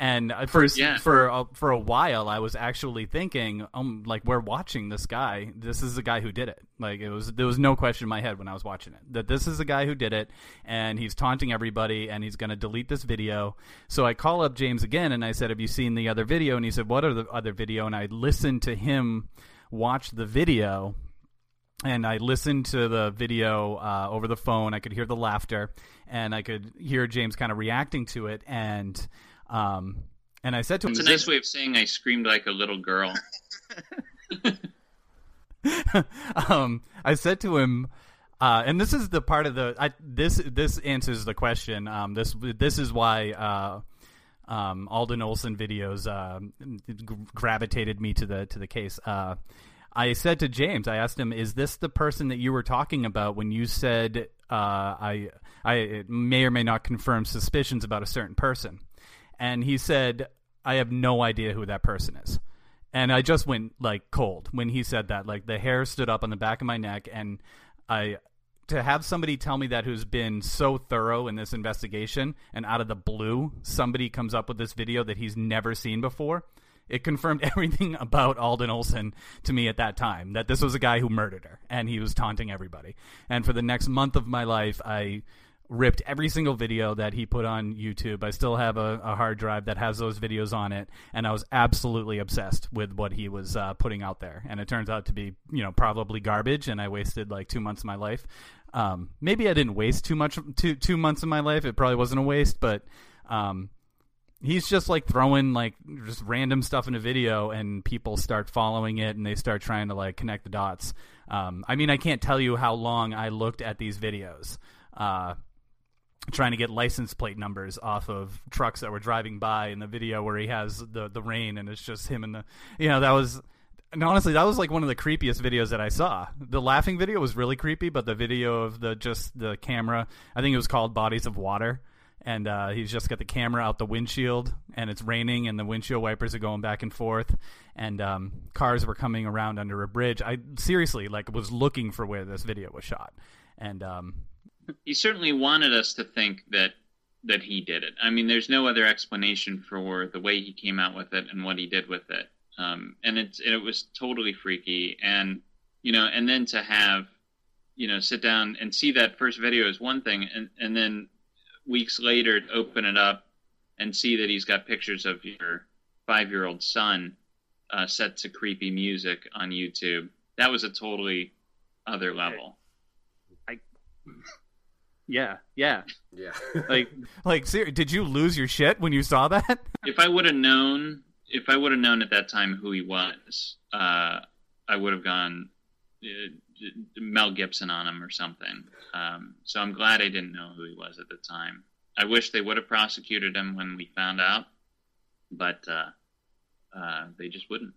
[0.00, 0.98] And for Yeah.
[0.98, 5.50] for a, for a while, I was actually thinking, um, like we're watching this guy.
[5.56, 6.60] This is the guy who did it.
[6.78, 9.00] Like it was, there was no question in my head when I was watching it
[9.10, 10.30] that this is the guy who did it,
[10.64, 13.56] and he's taunting everybody, and he's going to delete this video.
[13.88, 16.54] So I call up James again, and I said, "Have you seen the other video?"
[16.54, 19.30] And he said, "What are the other video?" And I listened to him
[19.72, 20.94] watch the video
[21.84, 24.74] and I listened to the video uh, over the phone.
[24.74, 25.70] I could hear the laughter,
[26.08, 28.42] and I could hear James kind of reacting to it.
[28.46, 29.06] And
[29.48, 30.02] um,
[30.42, 32.50] and I said to him, It's a nice way of saying I screamed like a
[32.50, 33.14] little girl.
[36.48, 37.88] um, I said to him,
[38.40, 41.88] uh, and this is the part of the I, this this answers the question.
[41.88, 43.80] Um, this this is why uh,
[44.52, 46.40] um, Alden Olson videos uh,
[46.86, 47.04] g-
[47.34, 48.98] gravitated me to the to the case.
[49.04, 49.36] Uh,
[49.98, 53.04] I said to James, I asked him, "Is this the person that you were talking
[53.04, 55.30] about when you said uh, I
[55.64, 58.78] I may or may not confirm suspicions about a certain person?"
[59.40, 60.28] And he said,
[60.64, 62.38] "I have no idea who that person is."
[62.92, 65.26] And I just went like cold when he said that.
[65.26, 67.42] Like the hair stood up on the back of my neck, and
[67.88, 68.18] I
[68.68, 72.80] to have somebody tell me that who's been so thorough in this investigation and out
[72.80, 76.44] of the blue somebody comes up with this video that he's never seen before
[76.88, 79.14] it confirmed everything about Alden Olson
[79.44, 82.00] to me at that time that this was a guy who murdered her and he
[82.00, 82.96] was taunting everybody
[83.28, 85.22] and for the next month of my life I
[85.68, 88.24] ripped every single video that he put on YouTube.
[88.24, 91.32] I still have a, a hard drive that has those videos on it, and I
[91.32, 94.42] was absolutely obsessed with what he was uh, putting out there.
[94.48, 96.68] And it turns out to be, you know, probably garbage.
[96.68, 98.26] And I wasted like two months of my life.
[98.72, 101.64] Um, maybe I didn't waste too much, two two months of my life.
[101.64, 102.84] It probably wasn't a waste, but
[103.28, 103.70] um,
[104.42, 105.74] he's just like throwing like
[106.06, 109.88] just random stuff in a video and people start following it and they start trying
[109.88, 110.94] to like connect the dots
[111.28, 114.58] um, i mean i can't tell you how long i looked at these videos
[114.96, 115.34] uh,
[116.30, 119.86] trying to get license plate numbers off of trucks that were driving by in the
[119.86, 122.44] video where he has the the rain and it's just him and the
[122.78, 123.40] you know that was
[123.92, 126.28] and honestly that was like one of the creepiest videos that I saw.
[126.38, 130.42] The laughing video was really creepy, but the video of the just the camera, I
[130.42, 131.80] think it was called Bodies of Water.
[132.22, 135.64] And uh, he's just got the camera out the windshield, and it's raining, and the
[135.64, 137.34] windshield wipers are going back and forth,
[137.76, 140.20] and um, cars were coming around under a bridge.
[140.20, 143.14] I seriously like was looking for where this video was shot,
[143.56, 144.14] and um,
[144.84, 146.72] he certainly wanted us to think that
[147.24, 147.94] that he did it.
[148.02, 151.44] I mean, there's no other explanation for the way he came out with it and
[151.44, 152.28] what he did with it.
[152.58, 154.96] Um, and it's it was totally freaky.
[155.02, 155.40] And
[155.82, 157.06] you know, and then to have
[157.76, 161.08] you know sit down and see that first video is one thing, and and then
[161.68, 163.26] weeks later to open it up
[163.78, 165.66] and see that he's got pictures of your
[166.06, 167.16] five year old son
[167.70, 170.08] uh, set to creepy music on YouTube.
[170.36, 171.32] That was a totally
[171.86, 172.56] other level.
[173.48, 173.58] I,
[175.06, 176.32] Yeah, yeah, yeah.
[176.68, 176.88] Like,
[177.24, 179.60] like, ser- did you lose your shit when you saw that?
[179.86, 182.82] if I would have known, if I would have known at that time who he
[182.82, 184.20] was, uh,
[184.68, 185.48] I would have gone
[186.04, 186.30] uh,
[186.96, 188.64] Mel Gibson on him or something.
[188.94, 191.64] Um, so I'm glad I didn't know who he was at the time.
[191.96, 194.44] I wish they would have prosecuted him when we found out,
[195.30, 195.86] but uh,
[196.76, 197.74] uh, they just wouldn't.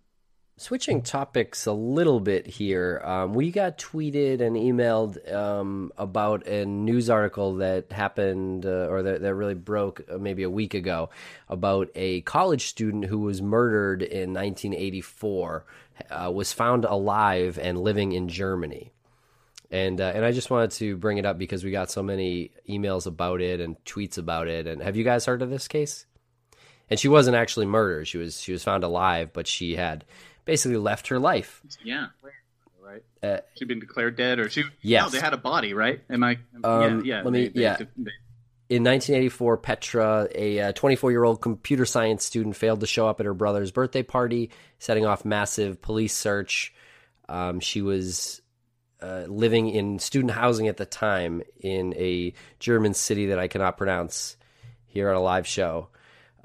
[0.58, 6.66] Switching topics a little bit here, um, we got tweeted and emailed um, about a
[6.66, 11.10] news article that happened uh, or that, that really broke uh, maybe a week ago
[11.50, 15.66] about a college student who was murdered in 1984,
[16.10, 18.92] uh, was found alive and living in Germany.
[19.70, 22.52] And uh, and I just wanted to bring it up because we got so many
[22.68, 24.68] emails about it and tweets about it.
[24.68, 26.06] And have you guys heard of this case?
[26.90, 30.04] And she wasn't actually murdered; she was she was found alive, but she had
[30.44, 31.62] basically left her life.
[31.84, 32.08] Yeah.
[32.82, 33.04] Right.
[33.24, 34.66] Uh, She'd been declared dead, or she.
[34.82, 35.04] Yes.
[35.04, 36.02] No, they had a body, right?
[36.10, 36.40] Am I?
[36.66, 37.18] Um, yeah.
[37.20, 37.22] yeah.
[37.24, 37.78] let me- they- they- yeah.
[37.78, 38.12] they-
[38.72, 43.26] In 1984, Petra, a 24 year old computer science student, failed to show up at
[43.26, 44.50] her brother's birthday party,
[44.80, 46.74] setting off massive police search.
[47.28, 48.42] Um, she was
[49.02, 53.76] uh, living in student housing at the time in a German city that I cannot
[53.76, 54.38] pronounce
[54.88, 55.90] here on a live show.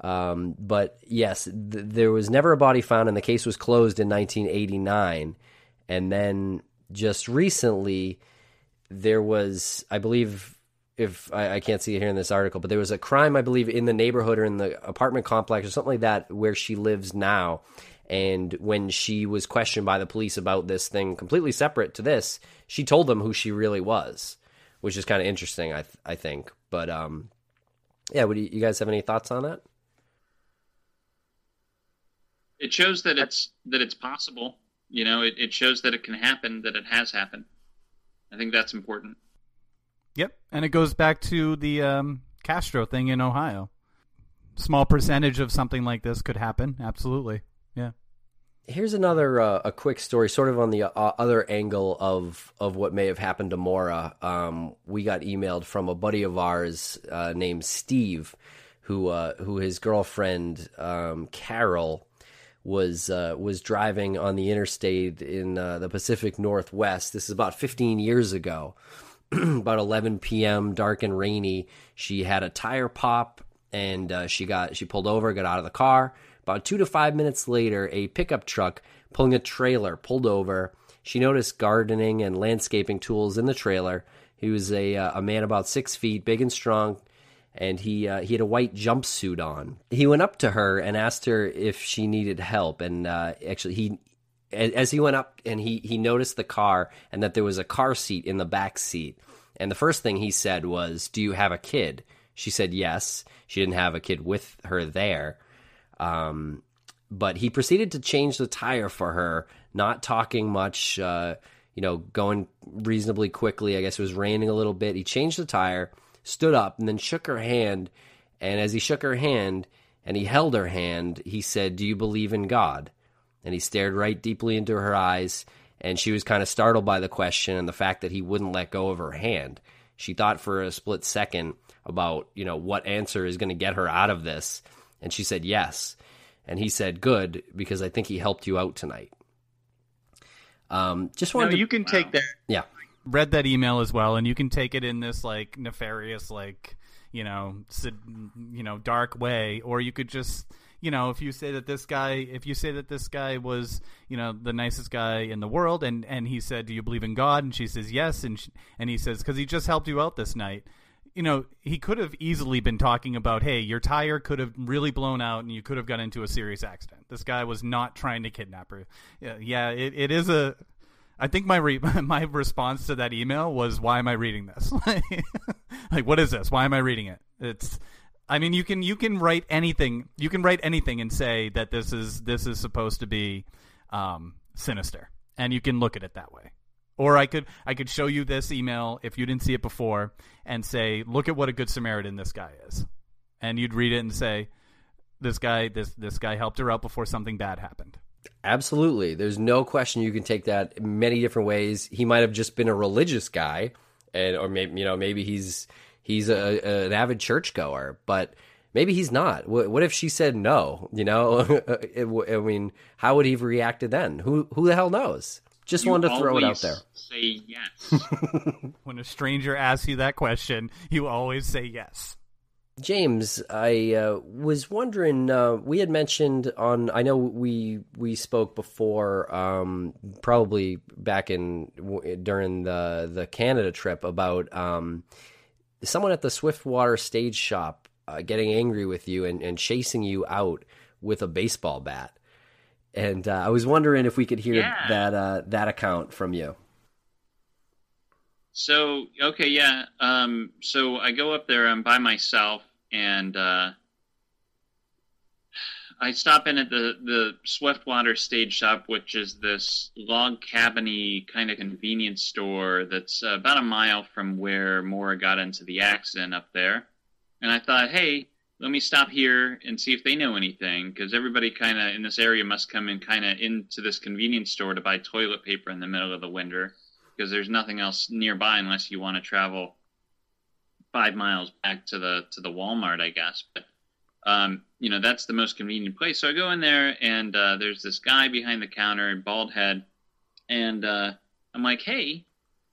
[0.01, 4.01] Um, but yes, th- there was never a body found, and the case was closed
[4.01, 5.37] in 1989.
[5.87, 6.61] And then
[6.91, 8.19] just recently,
[8.89, 10.56] there was, I believe,
[10.97, 13.35] if I, I can't see it here in this article, but there was a crime,
[13.35, 16.55] I believe, in the neighborhood or in the apartment complex or something like that where
[16.55, 17.61] she lives now.
[18.09, 22.39] And when she was questioned by the police about this thing completely separate to this,
[22.65, 24.37] she told them who she really was,
[24.81, 26.51] which is kind of interesting, I, th- I think.
[26.69, 27.29] But um,
[28.11, 29.61] yeah, would you, you guys have any thoughts on that?
[32.59, 34.57] It shows that it's that it's possible.
[34.89, 37.43] You know, it, it shows that it can happen, that it has happened.
[38.31, 39.17] I think that's important.
[40.17, 43.69] Yep, and it goes back to the um, Castro thing in Ohio.
[44.55, 46.75] small percentage of something like this could happen.
[46.81, 47.41] Absolutely,
[47.75, 47.91] yeah.
[48.67, 52.75] Here's another uh, a quick story, sort of on the uh, other angle of of
[52.75, 54.15] what may have happened to Maura.
[54.23, 58.35] Um, we got emailed from a buddy of ours uh, named Steve,
[58.81, 62.07] who uh, who his girlfriend um, Carol
[62.63, 67.13] was uh, was driving on the interstate in uh, the Pacific Northwest.
[67.13, 68.73] This is about 15 years ago.
[69.31, 71.67] about 11 p.m., dark and rainy.
[71.95, 73.41] She had a tire pop,
[73.73, 76.13] and she got she pulled over, got out of the car
[76.47, 80.71] about two to five minutes later, a pickup truck pulling a trailer pulled over.
[81.03, 84.05] She noticed gardening and landscaping tools in the trailer.
[84.37, 87.01] He was a, uh, a man about six feet, big and strong,
[87.53, 89.75] and he uh, he had a white jumpsuit on.
[89.89, 92.79] He went up to her and asked her if she needed help.
[92.79, 93.99] And uh, actually, he
[94.51, 97.63] as he went up and he he noticed the car and that there was a
[97.63, 99.17] car seat in the back seat.
[99.59, 102.03] And the first thing he said was, "Do you have a kid?"
[102.37, 103.25] She said yes.
[103.47, 105.39] She didn't have a kid with her there.
[105.99, 106.61] Um,
[107.09, 111.35] but he proceeded to change the tire for her, not talking much, uh,
[111.73, 113.75] you know, going reasonably quickly.
[113.75, 114.95] I guess it was raining a little bit.
[114.95, 115.91] He changed the tire,
[116.23, 117.89] stood up, and then shook her hand.
[118.39, 119.65] And as he shook her hand
[120.05, 122.91] and he held her hand, he said, Do you believe in God?
[123.47, 125.45] And he stared right deeply into her eyes.
[125.79, 128.51] And she was kind of startled by the question and the fact that he wouldn't
[128.51, 129.61] let go of her hand.
[129.95, 131.53] She thought for a split second
[131.85, 134.61] about, you know, what answer is going to get her out of this
[135.01, 135.95] and she said, Yes.
[136.47, 139.11] And he said, Good, because I think he helped you out tonight.
[140.69, 142.23] Um, just wanted no, to, you can take that.
[142.47, 142.63] Yeah.
[143.05, 146.75] Read that email as well, and you can take it in this like nefarious, like
[147.11, 147.55] you know,
[148.51, 150.45] you know, dark way, or you could just,
[150.79, 153.81] you know, if you say that this guy, if you say that this guy was,
[154.07, 157.03] you know, the nicest guy in the world, and and he said, "Do you believe
[157.03, 159.87] in God?" and she says, "Yes," and she, and he says, "Because he just helped
[159.87, 160.63] you out this night."
[161.17, 164.91] you know, he could have easily been talking about, hey, your tire could have really
[164.91, 167.05] blown out and you could have got into a serious accident.
[167.09, 168.85] This guy was not trying to kidnap her.
[169.19, 170.55] Yeah, it, it is a.
[171.17, 174.71] I think my re- my response to that email was, why am I reading this?
[175.91, 176.51] like, what is this?
[176.51, 177.19] Why am I reading it?
[177.39, 177.79] It's.
[178.29, 180.09] I mean, you can you can write anything.
[180.17, 183.45] You can write anything and say that this is this is supposed to be
[183.89, 186.51] um, sinister, and you can look at it that way.
[186.97, 190.13] Or I could I could show you this email if you didn't see it before
[190.45, 192.85] and say, "Look at what a good Samaritan this guy is,"
[193.39, 194.49] and you'd read it and say,
[195.21, 197.97] "This guy this this guy helped her out before something bad happened."
[198.43, 201.85] Absolutely, there's no question you can take that many different ways.
[201.85, 203.71] He might have just been a religious guy,
[204.13, 205.67] and or maybe you know maybe he's
[206.07, 208.33] he's a, a, an avid churchgoer, but
[208.73, 209.47] maybe he's not.
[209.47, 210.89] What, what, if she said no?
[210.93, 211.61] You know,
[211.97, 214.19] I mean, how would he have reacted then?
[214.19, 215.41] Who who the hell knows?
[215.65, 216.77] Just you wanted to throw it out there.
[216.93, 218.01] Say yes.
[218.85, 222.15] when a stranger asks you that question, you always say yes.
[222.79, 225.29] James, I uh, was wondering.
[225.29, 226.89] Uh, we had mentioned on.
[226.91, 231.71] I know we we spoke before, um, probably back in
[232.23, 235.03] during the the Canada trip about um,
[235.83, 240.25] someone at the Swiftwater stage shop uh, getting angry with you and, and chasing you
[240.27, 240.63] out
[241.01, 242.17] with a baseball bat
[242.97, 244.87] and uh, I was wondering if we could hear yeah.
[244.89, 246.55] that uh, that account from you.
[248.53, 249.85] So okay, yeah.
[249.99, 251.67] Um, so I go up there.
[251.67, 253.69] I'm by myself, and uh,
[255.99, 261.49] I stop in at the the Swiftwater Stage Shop, which is this log cabiny kind
[261.49, 266.49] of convenience store that's about a mile from where Maura got into the accident up
[266.53, 266.87] there.
[267.41, 268.27] And I thought, hey,
[268.59, 272.03] let me stop here and see if they know anything because everybody kind of in
[272.03, 275.71] this area must come in kind of into this convenience store to buy toilet paper
[275.71, 276.73] in the middle of the winter
[277.15, 279.75] because there's nothing else nearby unless you want to travel
[280.91, 283.43] five miles back to the to the Walmart, I guess.
[283.53, 283.65] But
[284.27, 286.19] um, you know that's the most convenient place.
[286.19, 289.83] So I go in there and uh, there's this guy behind the counter, bald head,
[290.49, 291.11] and uh,
[291.53, 292.23] I'm like, hey.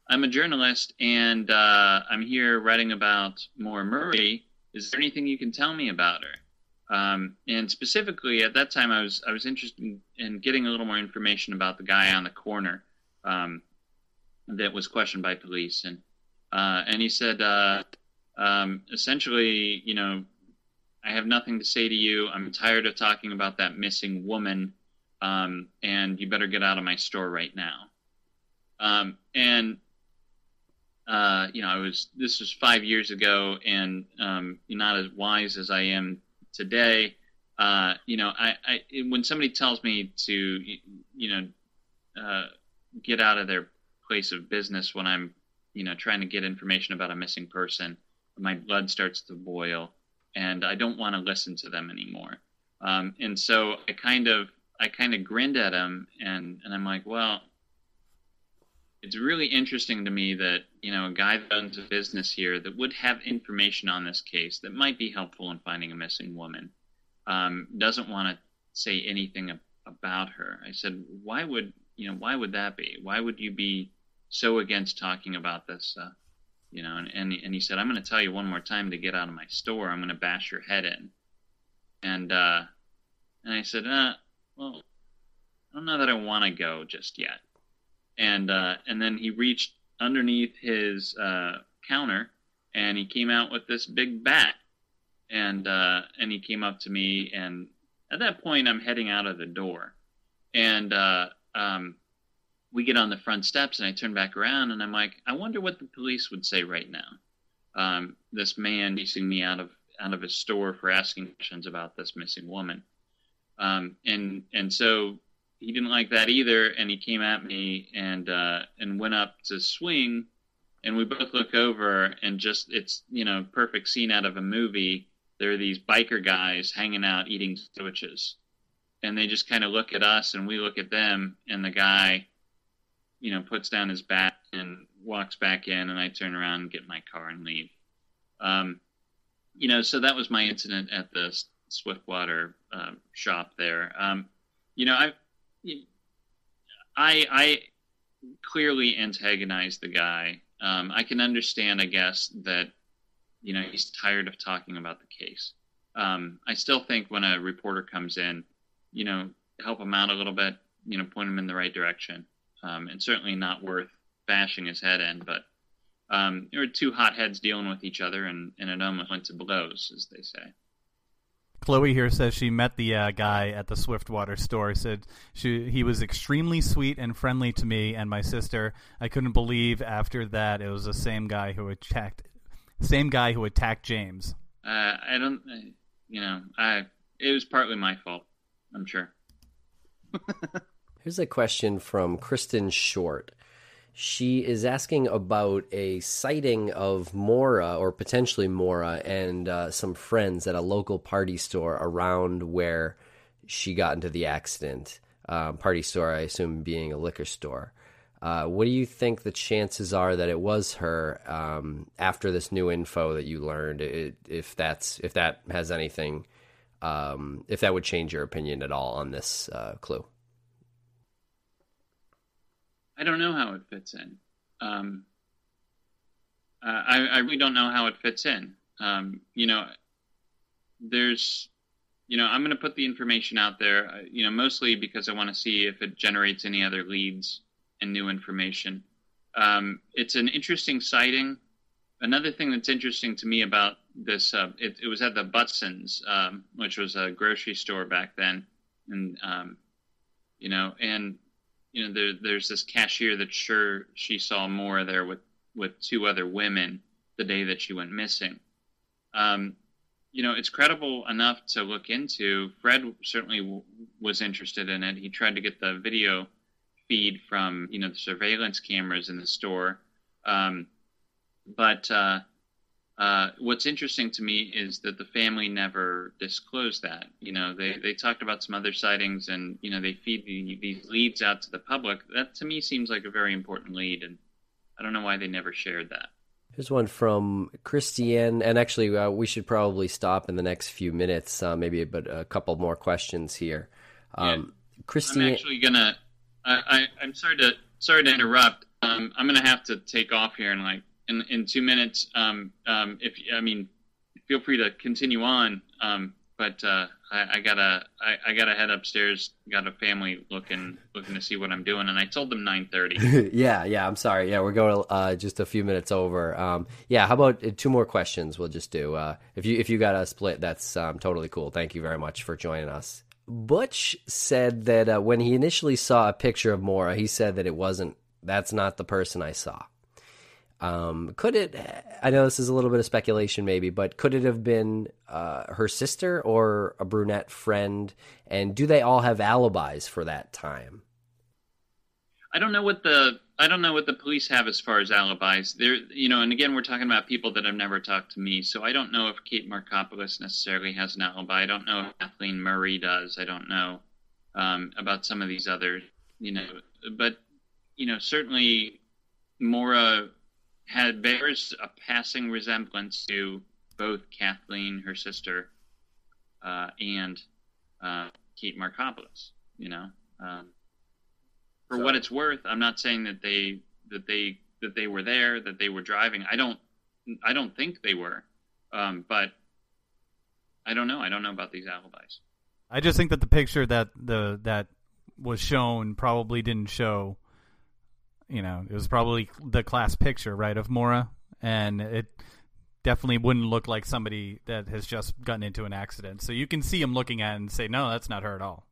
[0.06, 4.44] I'm a journalist and uh, I'm here writing about Maura Murray
[4.74, 6.94] is there anything you can tell me about her?
[6.94, 10.70] Um, and specifically, at that time, I was I was interested in, in, getting a
[10.70, 12.84] little more information about the guy on the corner
[13.24, 13.62] um,
[14.48, 15.98] that was questioned by police, and
[16.52, 17.84] uh, and he said uh,
[18.36, 20.24] um, essentially, you know,
[21.04, 22.28] I have nothing to say to you.
[22.28, 24.72] I'm tired of talking about that missing woman,
[25.20, 27.74] um, and you better get out of my store right now.
[28.80, 29.78] Um, and
[31.06, 35.10] uh, you know, I was this was five years ago, and um, you're not as
[35.10, 36.22] wise as I am
[36.52, 37.16] today.
[37.58, 40.32] Uh, you know, I, I when somebody tells me to,
[41.14, 41.48] you know,
[42.20, 42.46] uh,
[43.02, 43.68] get out of their
[44.08, 45.34] place of business when I'm,
[45.74, 47.96] you know, trying to get information about a missing person,
[48.38, 49.90] my blood starts to boil.
[50.36, 52.38] And I don't want to listen to them anymore.
[52.80, 54.48] Um, and so I kind of
[54.80, 57.40] I kind of grinned at him, and and I'm like, well,
[59.02, 62.58] it's really interesting to me that you know a guy that owns a business here
[62.60, 66.34] that would have information on this case that might be helpful in finding a missing
[66.34, 66.70] woman
[67.26, 68.38] um, doesn't want to
[68.72, 70.58] say anything ab- about her.
[70.66, 72.98] I said, why would you know why would that be?
[73.02, 73.92] Why would you be
[74.30, 75.96] so against talking about this?
[76.00, 76.10] Uh,
[76.74, 78.90] you know, and, and and he said, I'm going to tell you one more time
[78.90, 79.88] to get out of my store.
[79.88, 81.08] I'm going to bash your head in.
[82.02, 82.62] And uh,
[83.44, 84.14] and I said, uh,
[84.56, 84.82] well,
[85.72, 87.38] I don't know that I want to go just yet.
[88.18, 92.30] And uh, and then he reached underneath his uh, counter
[92.74, 94.54] and he came out with this big bat.
[95.30, 97.68] And uh, and he came up to me and
[98.10, 99.94] at that point I'm heading out of the door.
[100.52, 101.94] And uh, um,
[102.74, 105.32] we get on the front steps and I turn back around and I'm like, I
[105.34, 107.06] wonder what the police would say right now.
[107.76, 109.70] Um, this man chasing me out of
[110.00, 112.82] out of his store for asking questions about this missing woman.
[113.58, 115.20] Um, and and so
[115.60, 119.36] he didn't like that either, and he came at me and uh, and went up
[119.44, 120.26] to swing,
[120.82, 124.42] and we both look over and just it's you know perfect scene out of a
[124.42, 125.08] movie.
[125.38, 128.36] There are these biker guys hanging out eating sandwiches,
[129.04, 131.70] and they just kind of look at us and we look at them, and the
[131.70, 132.26] guy,
[133.24, 136.70] you know, puts down his bat and walks back in, and I turn around and
[136.70, 137.70] get my car and leave.
[138.38, 138.80] Um,
[139.56, 141.34] you know, so that was my incident at the
[141.70, 143.94] Swiftwater uh, shop there.
[143.98, 144.26] Um,
[144.74, 145.14] you know, I,
[146.98, 147.58] I, I
[148.42, 150.42] clearly antagonized the guy.
[150.60, 152.72] Um, I can understand, I guess, that
[153.42, 155.54] you know he's tired of talking about the case.
[155.96, 158.44] Um, I still think when a reporter comes in,
[158.92, 159.30] you know,
[159.64, 162.26] help him out a little bit, you know, point him in the right direction,
[162.64, 163.88] um, and certainly not worth
[164.26, 165.22] bashing his head in.
[165.24, 165.42] But
[166.14, 169.34] um, there were two hotheads dealing with each other, and, and it almost went to
[169.34, 170.52] blows, as they say.
[171.60, 174.74] Chloe here says she met the uh, guy at the Swiftwater store.
[174.74, 178.74] Said she he was extremely sweet and friendly to me and my sister.
[179.00, 182.22] I couldn't believe after that it was the same guy who attacked
[182.82, 184.34] same guy who attacked James.
[184.62, 185.40] Uh, I don't,
[186.10, 186.82] you know, I
[187.18, 188.24] it was partly my fault.
[188.74, 189.14] I'm sure.
[191.04, 193.30] Here's a question from Kristen Short.
[193.92, 200.46] She is asking about a sighting of Maura or potentially Maura and uh, some friends
[200.46, 202.96] at a local party store around where
[203.44, 204.98] she got into the accident.
[205.28, 207.74] Um, party store, I assume, being a liquor store.
[208.22, 212.50] Uh, what do you think the chances are that it was her um, after this
[212.50, 213.82] new info that you learned?
[213.82, 216.24] It, if that's if that has anything,
[216.80, 220.06] um, if that would change your opinion at all on this uh, clue?
[222.98, 224.16] I don't know how it fits in.
[224.60, 225.04] Um,
[226.64, 228.54] uh, I, I really don't know how it fits in.
[228.80, 229.66] Um, you know,
[230.80, 231.48] there's,
[232.08, 235.08] you know, I'm going to put the information out there, uh, you know, mostly because
[235.08, 237.40] I want to see if it generates any other leads
[237.80, 238.82] and new information.
[239.36, 241.36] Um, it's an interesting sighting.
[242.00, 246.00] Another thing that's interesting to me about this, uh, it, it, was at the Butsons,
[246.08, 248.46] um, which was a grocery store back then,
[248.88, 249.56] and um,
[250.38, 251.16] you know, and
[251.74, 255.18] you know, there, there's this cashier that sure she saw Maura there with
[255.56, 256.80] with two other women
[257.16, 258.38] the day that she went missing.
[259.12, 259.56] Um,
[260.12, 262.50] you know, it's credible enough to look into.
[262.62, 263.62] Fred certainly w-
[264.00, 264.96] was interested in it.
[264.96, 266.28] He tried to get the video
[266.88, 269.80] feed from you know the surveillance cameras in the store,
[270.24, 270.68] um,
[271.56, 272.20] but uh,
[272.96, 277.06] uh, what's interesting to me is that the family never disclosed that.
[277.20, 280.58] You know, they, they talked about some other sightings and, you know, they feed the,
[280.60, 282.00] these leads out to the public.
[282.14, 284.16] That to me seems like a very important lead, and
[284.78, 286.08] I don't know why they never shared that.
[286.52, 290.92] Here's one from Christiane, and actually, uh, we should probably stop in the next few
[290.92, 293.68] minutes, uh, maybe, but a couple more questions here.
[294.16, 294.82] Um, yeah.
[294.86, 295.96] Christiane, I'm actually gonna.
[296.44, 298.66] I, I, am sorry to sorry to interrupt.
[298.82, 302.08] Um, I'm gonna have to take off here in like in in two minutes.
[302.14, 303.68] Um, um, if I mean,
[304.26, 305.62] feel free to continue on.
[305.80, 309.30] Um, but uh, I, I, gotta I, I, gotta head upstairs.
[309.50, 313.30] Got a family looking looking to see what I'm doing, and I told them 9:30.
[313.32, 313.86] yeah, yeah.
[313.86, 314.30] I'm sorry.
[314.30, 316.38] Yeah, we're going uh, just a few minutes over.
[316.38, 317.06] Um, yeah.
[317.06, 318.38] How about uh, two more questions?
[318.38, 318.94] We'll just do.
[318.94, 321.50] Uh, if you if you got a split, that's um, totally cool.
[321.50, 323.04] Thank you very much for joining us.
[323.26, 327.46] Butch said that uh, when he initially saw a picture of Maura, he said that
[327.46, 327.96] it wasn't.
[328.22, 329.62] That's not the person I saw.
[330.60, 331.56] Um, could it?
[332.02, 334.88] I know this is a little bit of speculation, maybe, but could it have been
[335.08, 337.92] uh, her sister or a brunette friend?
[338.26, 340.82] And do they all have alibis for that time?
[342.32, 344.90] I don't know what the I don't know what the police have as far as
[344.90, 345.54] alibis.
[345.54, 348.42] There, you know, and again, we're talking about people that have never talked to me,
[348.42, 351.42] so I don't know if Kate Markopoulos necessarily has an alibi.
[351.42, 353.18] I don't know if Kathleen Murray does.
[353.18, 353.80] I don't know
[354.34, 355.82] um, about some of these others,
[356.20, 356.46] you know,
[356.96, 357.18] but
[357.76, 358.80] you know, certainly
[359.40, 360.08] Maura
[360.66, 363.42] had bears a passing resemblance to
[363.76, 365.48] both Kathleen, her sister,
[366.42, 367.20] uh, and
[367.82, 368.08] uh,
[368.40, 369.30] Kate Markopoulos.
[369.58, 369.86] You know,
[370.20, 370.46] um,
[371.68, 373.60] for So- what it's worth, I'm not saying that they
[373.90, 376.24] that they that they were there, that they were driving.
[376.30, 376.58] I don't
[377.22, 378.24] I don't think they were,
[378.72, 379.32] um, but
[380.66, 381.00] I don't know.
[381.00, 382.20] I don't know about these alibis.
[382.70, 384.68] I just think that the picture that the that
[385.20, 387.18] was shown probably didn't show.
[388.28, 391.10] You know, it was probably the class picture, right, of Maura,
[391.42, 392.06] and it
[392.82, 396.22] definitely wouldn't look like somebody that has just gotten into an accident.
[396.22, 398.42] So you can see him looking at it and say, "No, that's not her at
[398.42, 398.66] all,"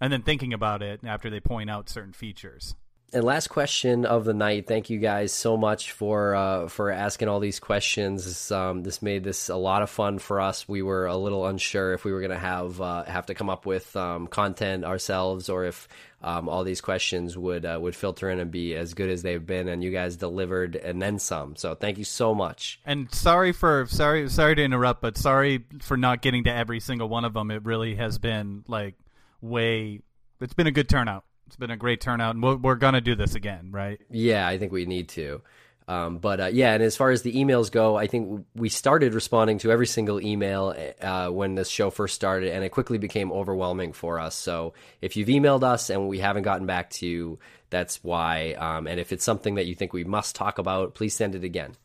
[0.00, 2.74] and then thinking about it after they point out certain features.
[3.12, 4.66] And last question of the night.
[4.66, 8.24] Thank you guys so much for uh, for asking all these questions.
[8.24, 10.68] This, um, this made this a lot of fun for us.
[10.68, 13.48] We were a little unsure if we were going to have uh, have to come
[13.48, 15.86] up with um, content ourselves or if
[16.20, 19.46] um, all these questions would uh, would filter in and be as good as they've
[19.46, 19.68] been.
[19.68, 21.54] And you guys delivered and then some.
[21.54, 22.80] So thank you so much.
[22.84, 27.08] And sorry for sorry sorry to interrupt, but sorry for not getting to every single
[27.08, 27.52] one of them.
[27.52, 28.96] It really has been like
[29.40, 30.00] way.
[30.40, 31.24] It's been a good turnout.
[31.46, 34.00] It's been a great turnout, and we're, we're gonna do this again, right?
[34.10, 35.42] Yeah, I think we need to.
[35.88, 39.14] Um, but uh, yeah, and as far as the emails go, I think we started
[39.14, 43.30] responding to every single email uh, when this show first started, and it quickly became
[43.30, 44.34] overwhelming for us.
[44.34, 47.38] So if you've emailed us and we haven't gotten back to you,
[47.70, 48.54] that's why.
[48.54, 51.44] Um, and if it's something that you think we must talk about, please send it
[51.44, 51.76] again.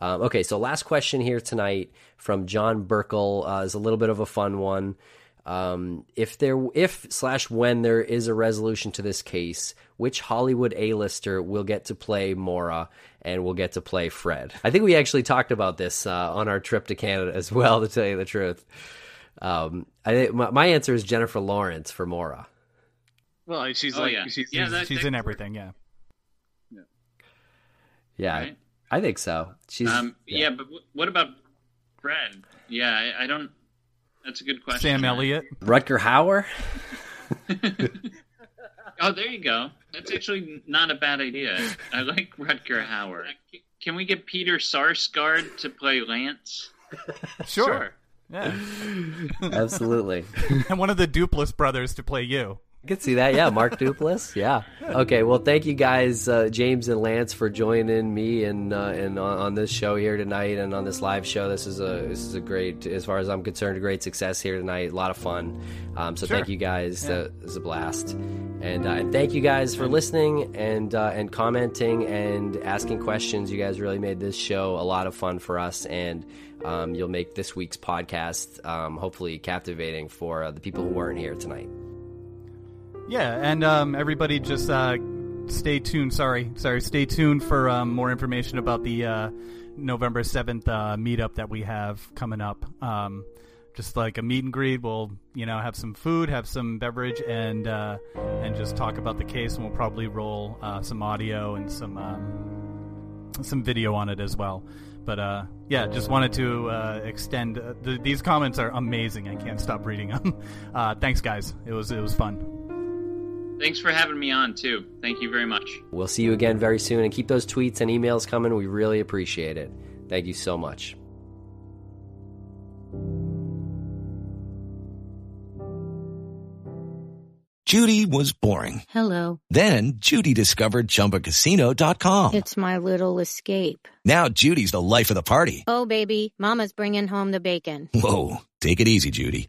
[0.00, 4.08] Um, okay, so last question here tonight from John Burkle uh, is a little bit
[4.08, 4.96] of a fun one.
[5.44, 10.72] Um, if there, if slash when there is a resolution to this case, which Hollywood
[10.76, 12.88] A-lister will get to play Maura
[13.22, 14.52] and will get to play Fred?
[14.62, 17.80] I think we actually talked about this uh, on our trip to Canada as well.
[17.82, 18.64] To tell you the truth,
[19.40, 22.46] um, I think my, my answer is Jennifer Lawrence for Maura.
[23.46, 24.24] Well, she's Oh, like yeah.
[24.28, 25.54] she's Yeah, she's that- she's that in everything.
[25.54, 25.72] Yeah.
[28.16, 28.56] Yeah, Right.
[28.90, 29.54] I think so.
[29.68, 30.50] She's Um, yeah.
[30.50, 31.28] but w- what about
[32.00, 32.44] Fred?
[32.68, 33.50] Yeah, I, I don't.
[34.24, 34.82] That's a good question.
[34.82, 35.44] Sam Elliott.
[35.60, 36.44] Rutger Hauer.
[39.00, 39.70] Oh, there you go.
[39.92, 41.58] That's actually not a bad idea.
[41.92, 43.24] I like Rutger Hauer.
[43.80, 46.70] Can we get Peter Sarsgaard to play Lance?
[47.46, 47.94] Sure.
[48.30, 48.54] Yeah.
[49.42, 50.24] Absolutely.
[50.68, 52.60] and one of the Duplass brothers to play you.
[52.84, 53.34] I could see that.
[53.34, 54.34] Yeah, Mark Duplass.
[54.42, 54.62] Yeah.
[54.82, 55.22] Okay.
[55.22, 59.38] Well, thank you guys, uh, James and Lance, for joining me and uh, and on,
[59.38, 61.48] on this show here tonight and on this live show.
[61.48, 64.40] This is a this is a great, as far as I'm concerned, a great success
[64.40, 64.90] here tonight.
[64.90, 65.62] A lot of fun.
[65.96, 66.36] Um, so Sure.
[66.36, 67.04] thank you guys.
[67.08, 67.14] Yeah.
[67.14, 68.10] Uh, it was a blast.
[68.62, 73.52] And, uh, and thank you guys for listening and uh, and commenting and asking questions.
[73.52, 76.26] You guys really made this show a lot of fun for us, and
[76.64, 81.18] um, you'll make this week's podcast um, hopefully captivating for uh, the people who weren't
[81.20, 81.68] here tonight.
[83.08, 84.96] Yeah, and um, everybody just uh,
[85.46, 86.14] stay tuned.
[86.14, 86.80] Sorry, sorry.
[86.80, 89.30] Stay tuned for um, more information about the uh,
[89.76, 92.64] November seventh uh, meetup that we have coming up.
[92.82, 93.24] Um,
[93.74, 97.20] just like a meet and greet, we'll you know have some food, have some beverage,
[97.26, 97.98] and uh,
[98.42, 99.56] and just talk about the case.
[99.56, 104.36] And we'll probably roll uh, some audio and some um, some video on it as
[104.36, 104.64] well.
[105.04, 107.60] But uh, yeah, just wanted to uh, extend.
[107.82, 109.28] Th- these comments are amazing.
[109.28, 110.40] I can't stop reading them.
[111.00, 111.54] Thanks, guys.
[111.66, 112.61] It was it was fun.
[113.62, 114.84] Thanks for having me on too.
[115.00, 115.70] Thank you very much.
[115.92, 118.52] We'll see you again very soon and keep those tweets and emails coming.
[118.56, 119.70] We really appreciate it.
[120.08, 120.96] Thank you so much.
[127.64, 128.82] Judy was boring.
[128.88, 129.38] Hello.
[129.48, 132.34] Then Judy discovered ChumbaCasino.com.
[132.34, 133.86] It's my little escape.
[134.04, 135.62] Now Judy's the life of the party.
[135.68, 137.88] Oh, baby, Mama's bringing home the bacon.
[137.94, 139.48] Whoa, take it easy, Judy.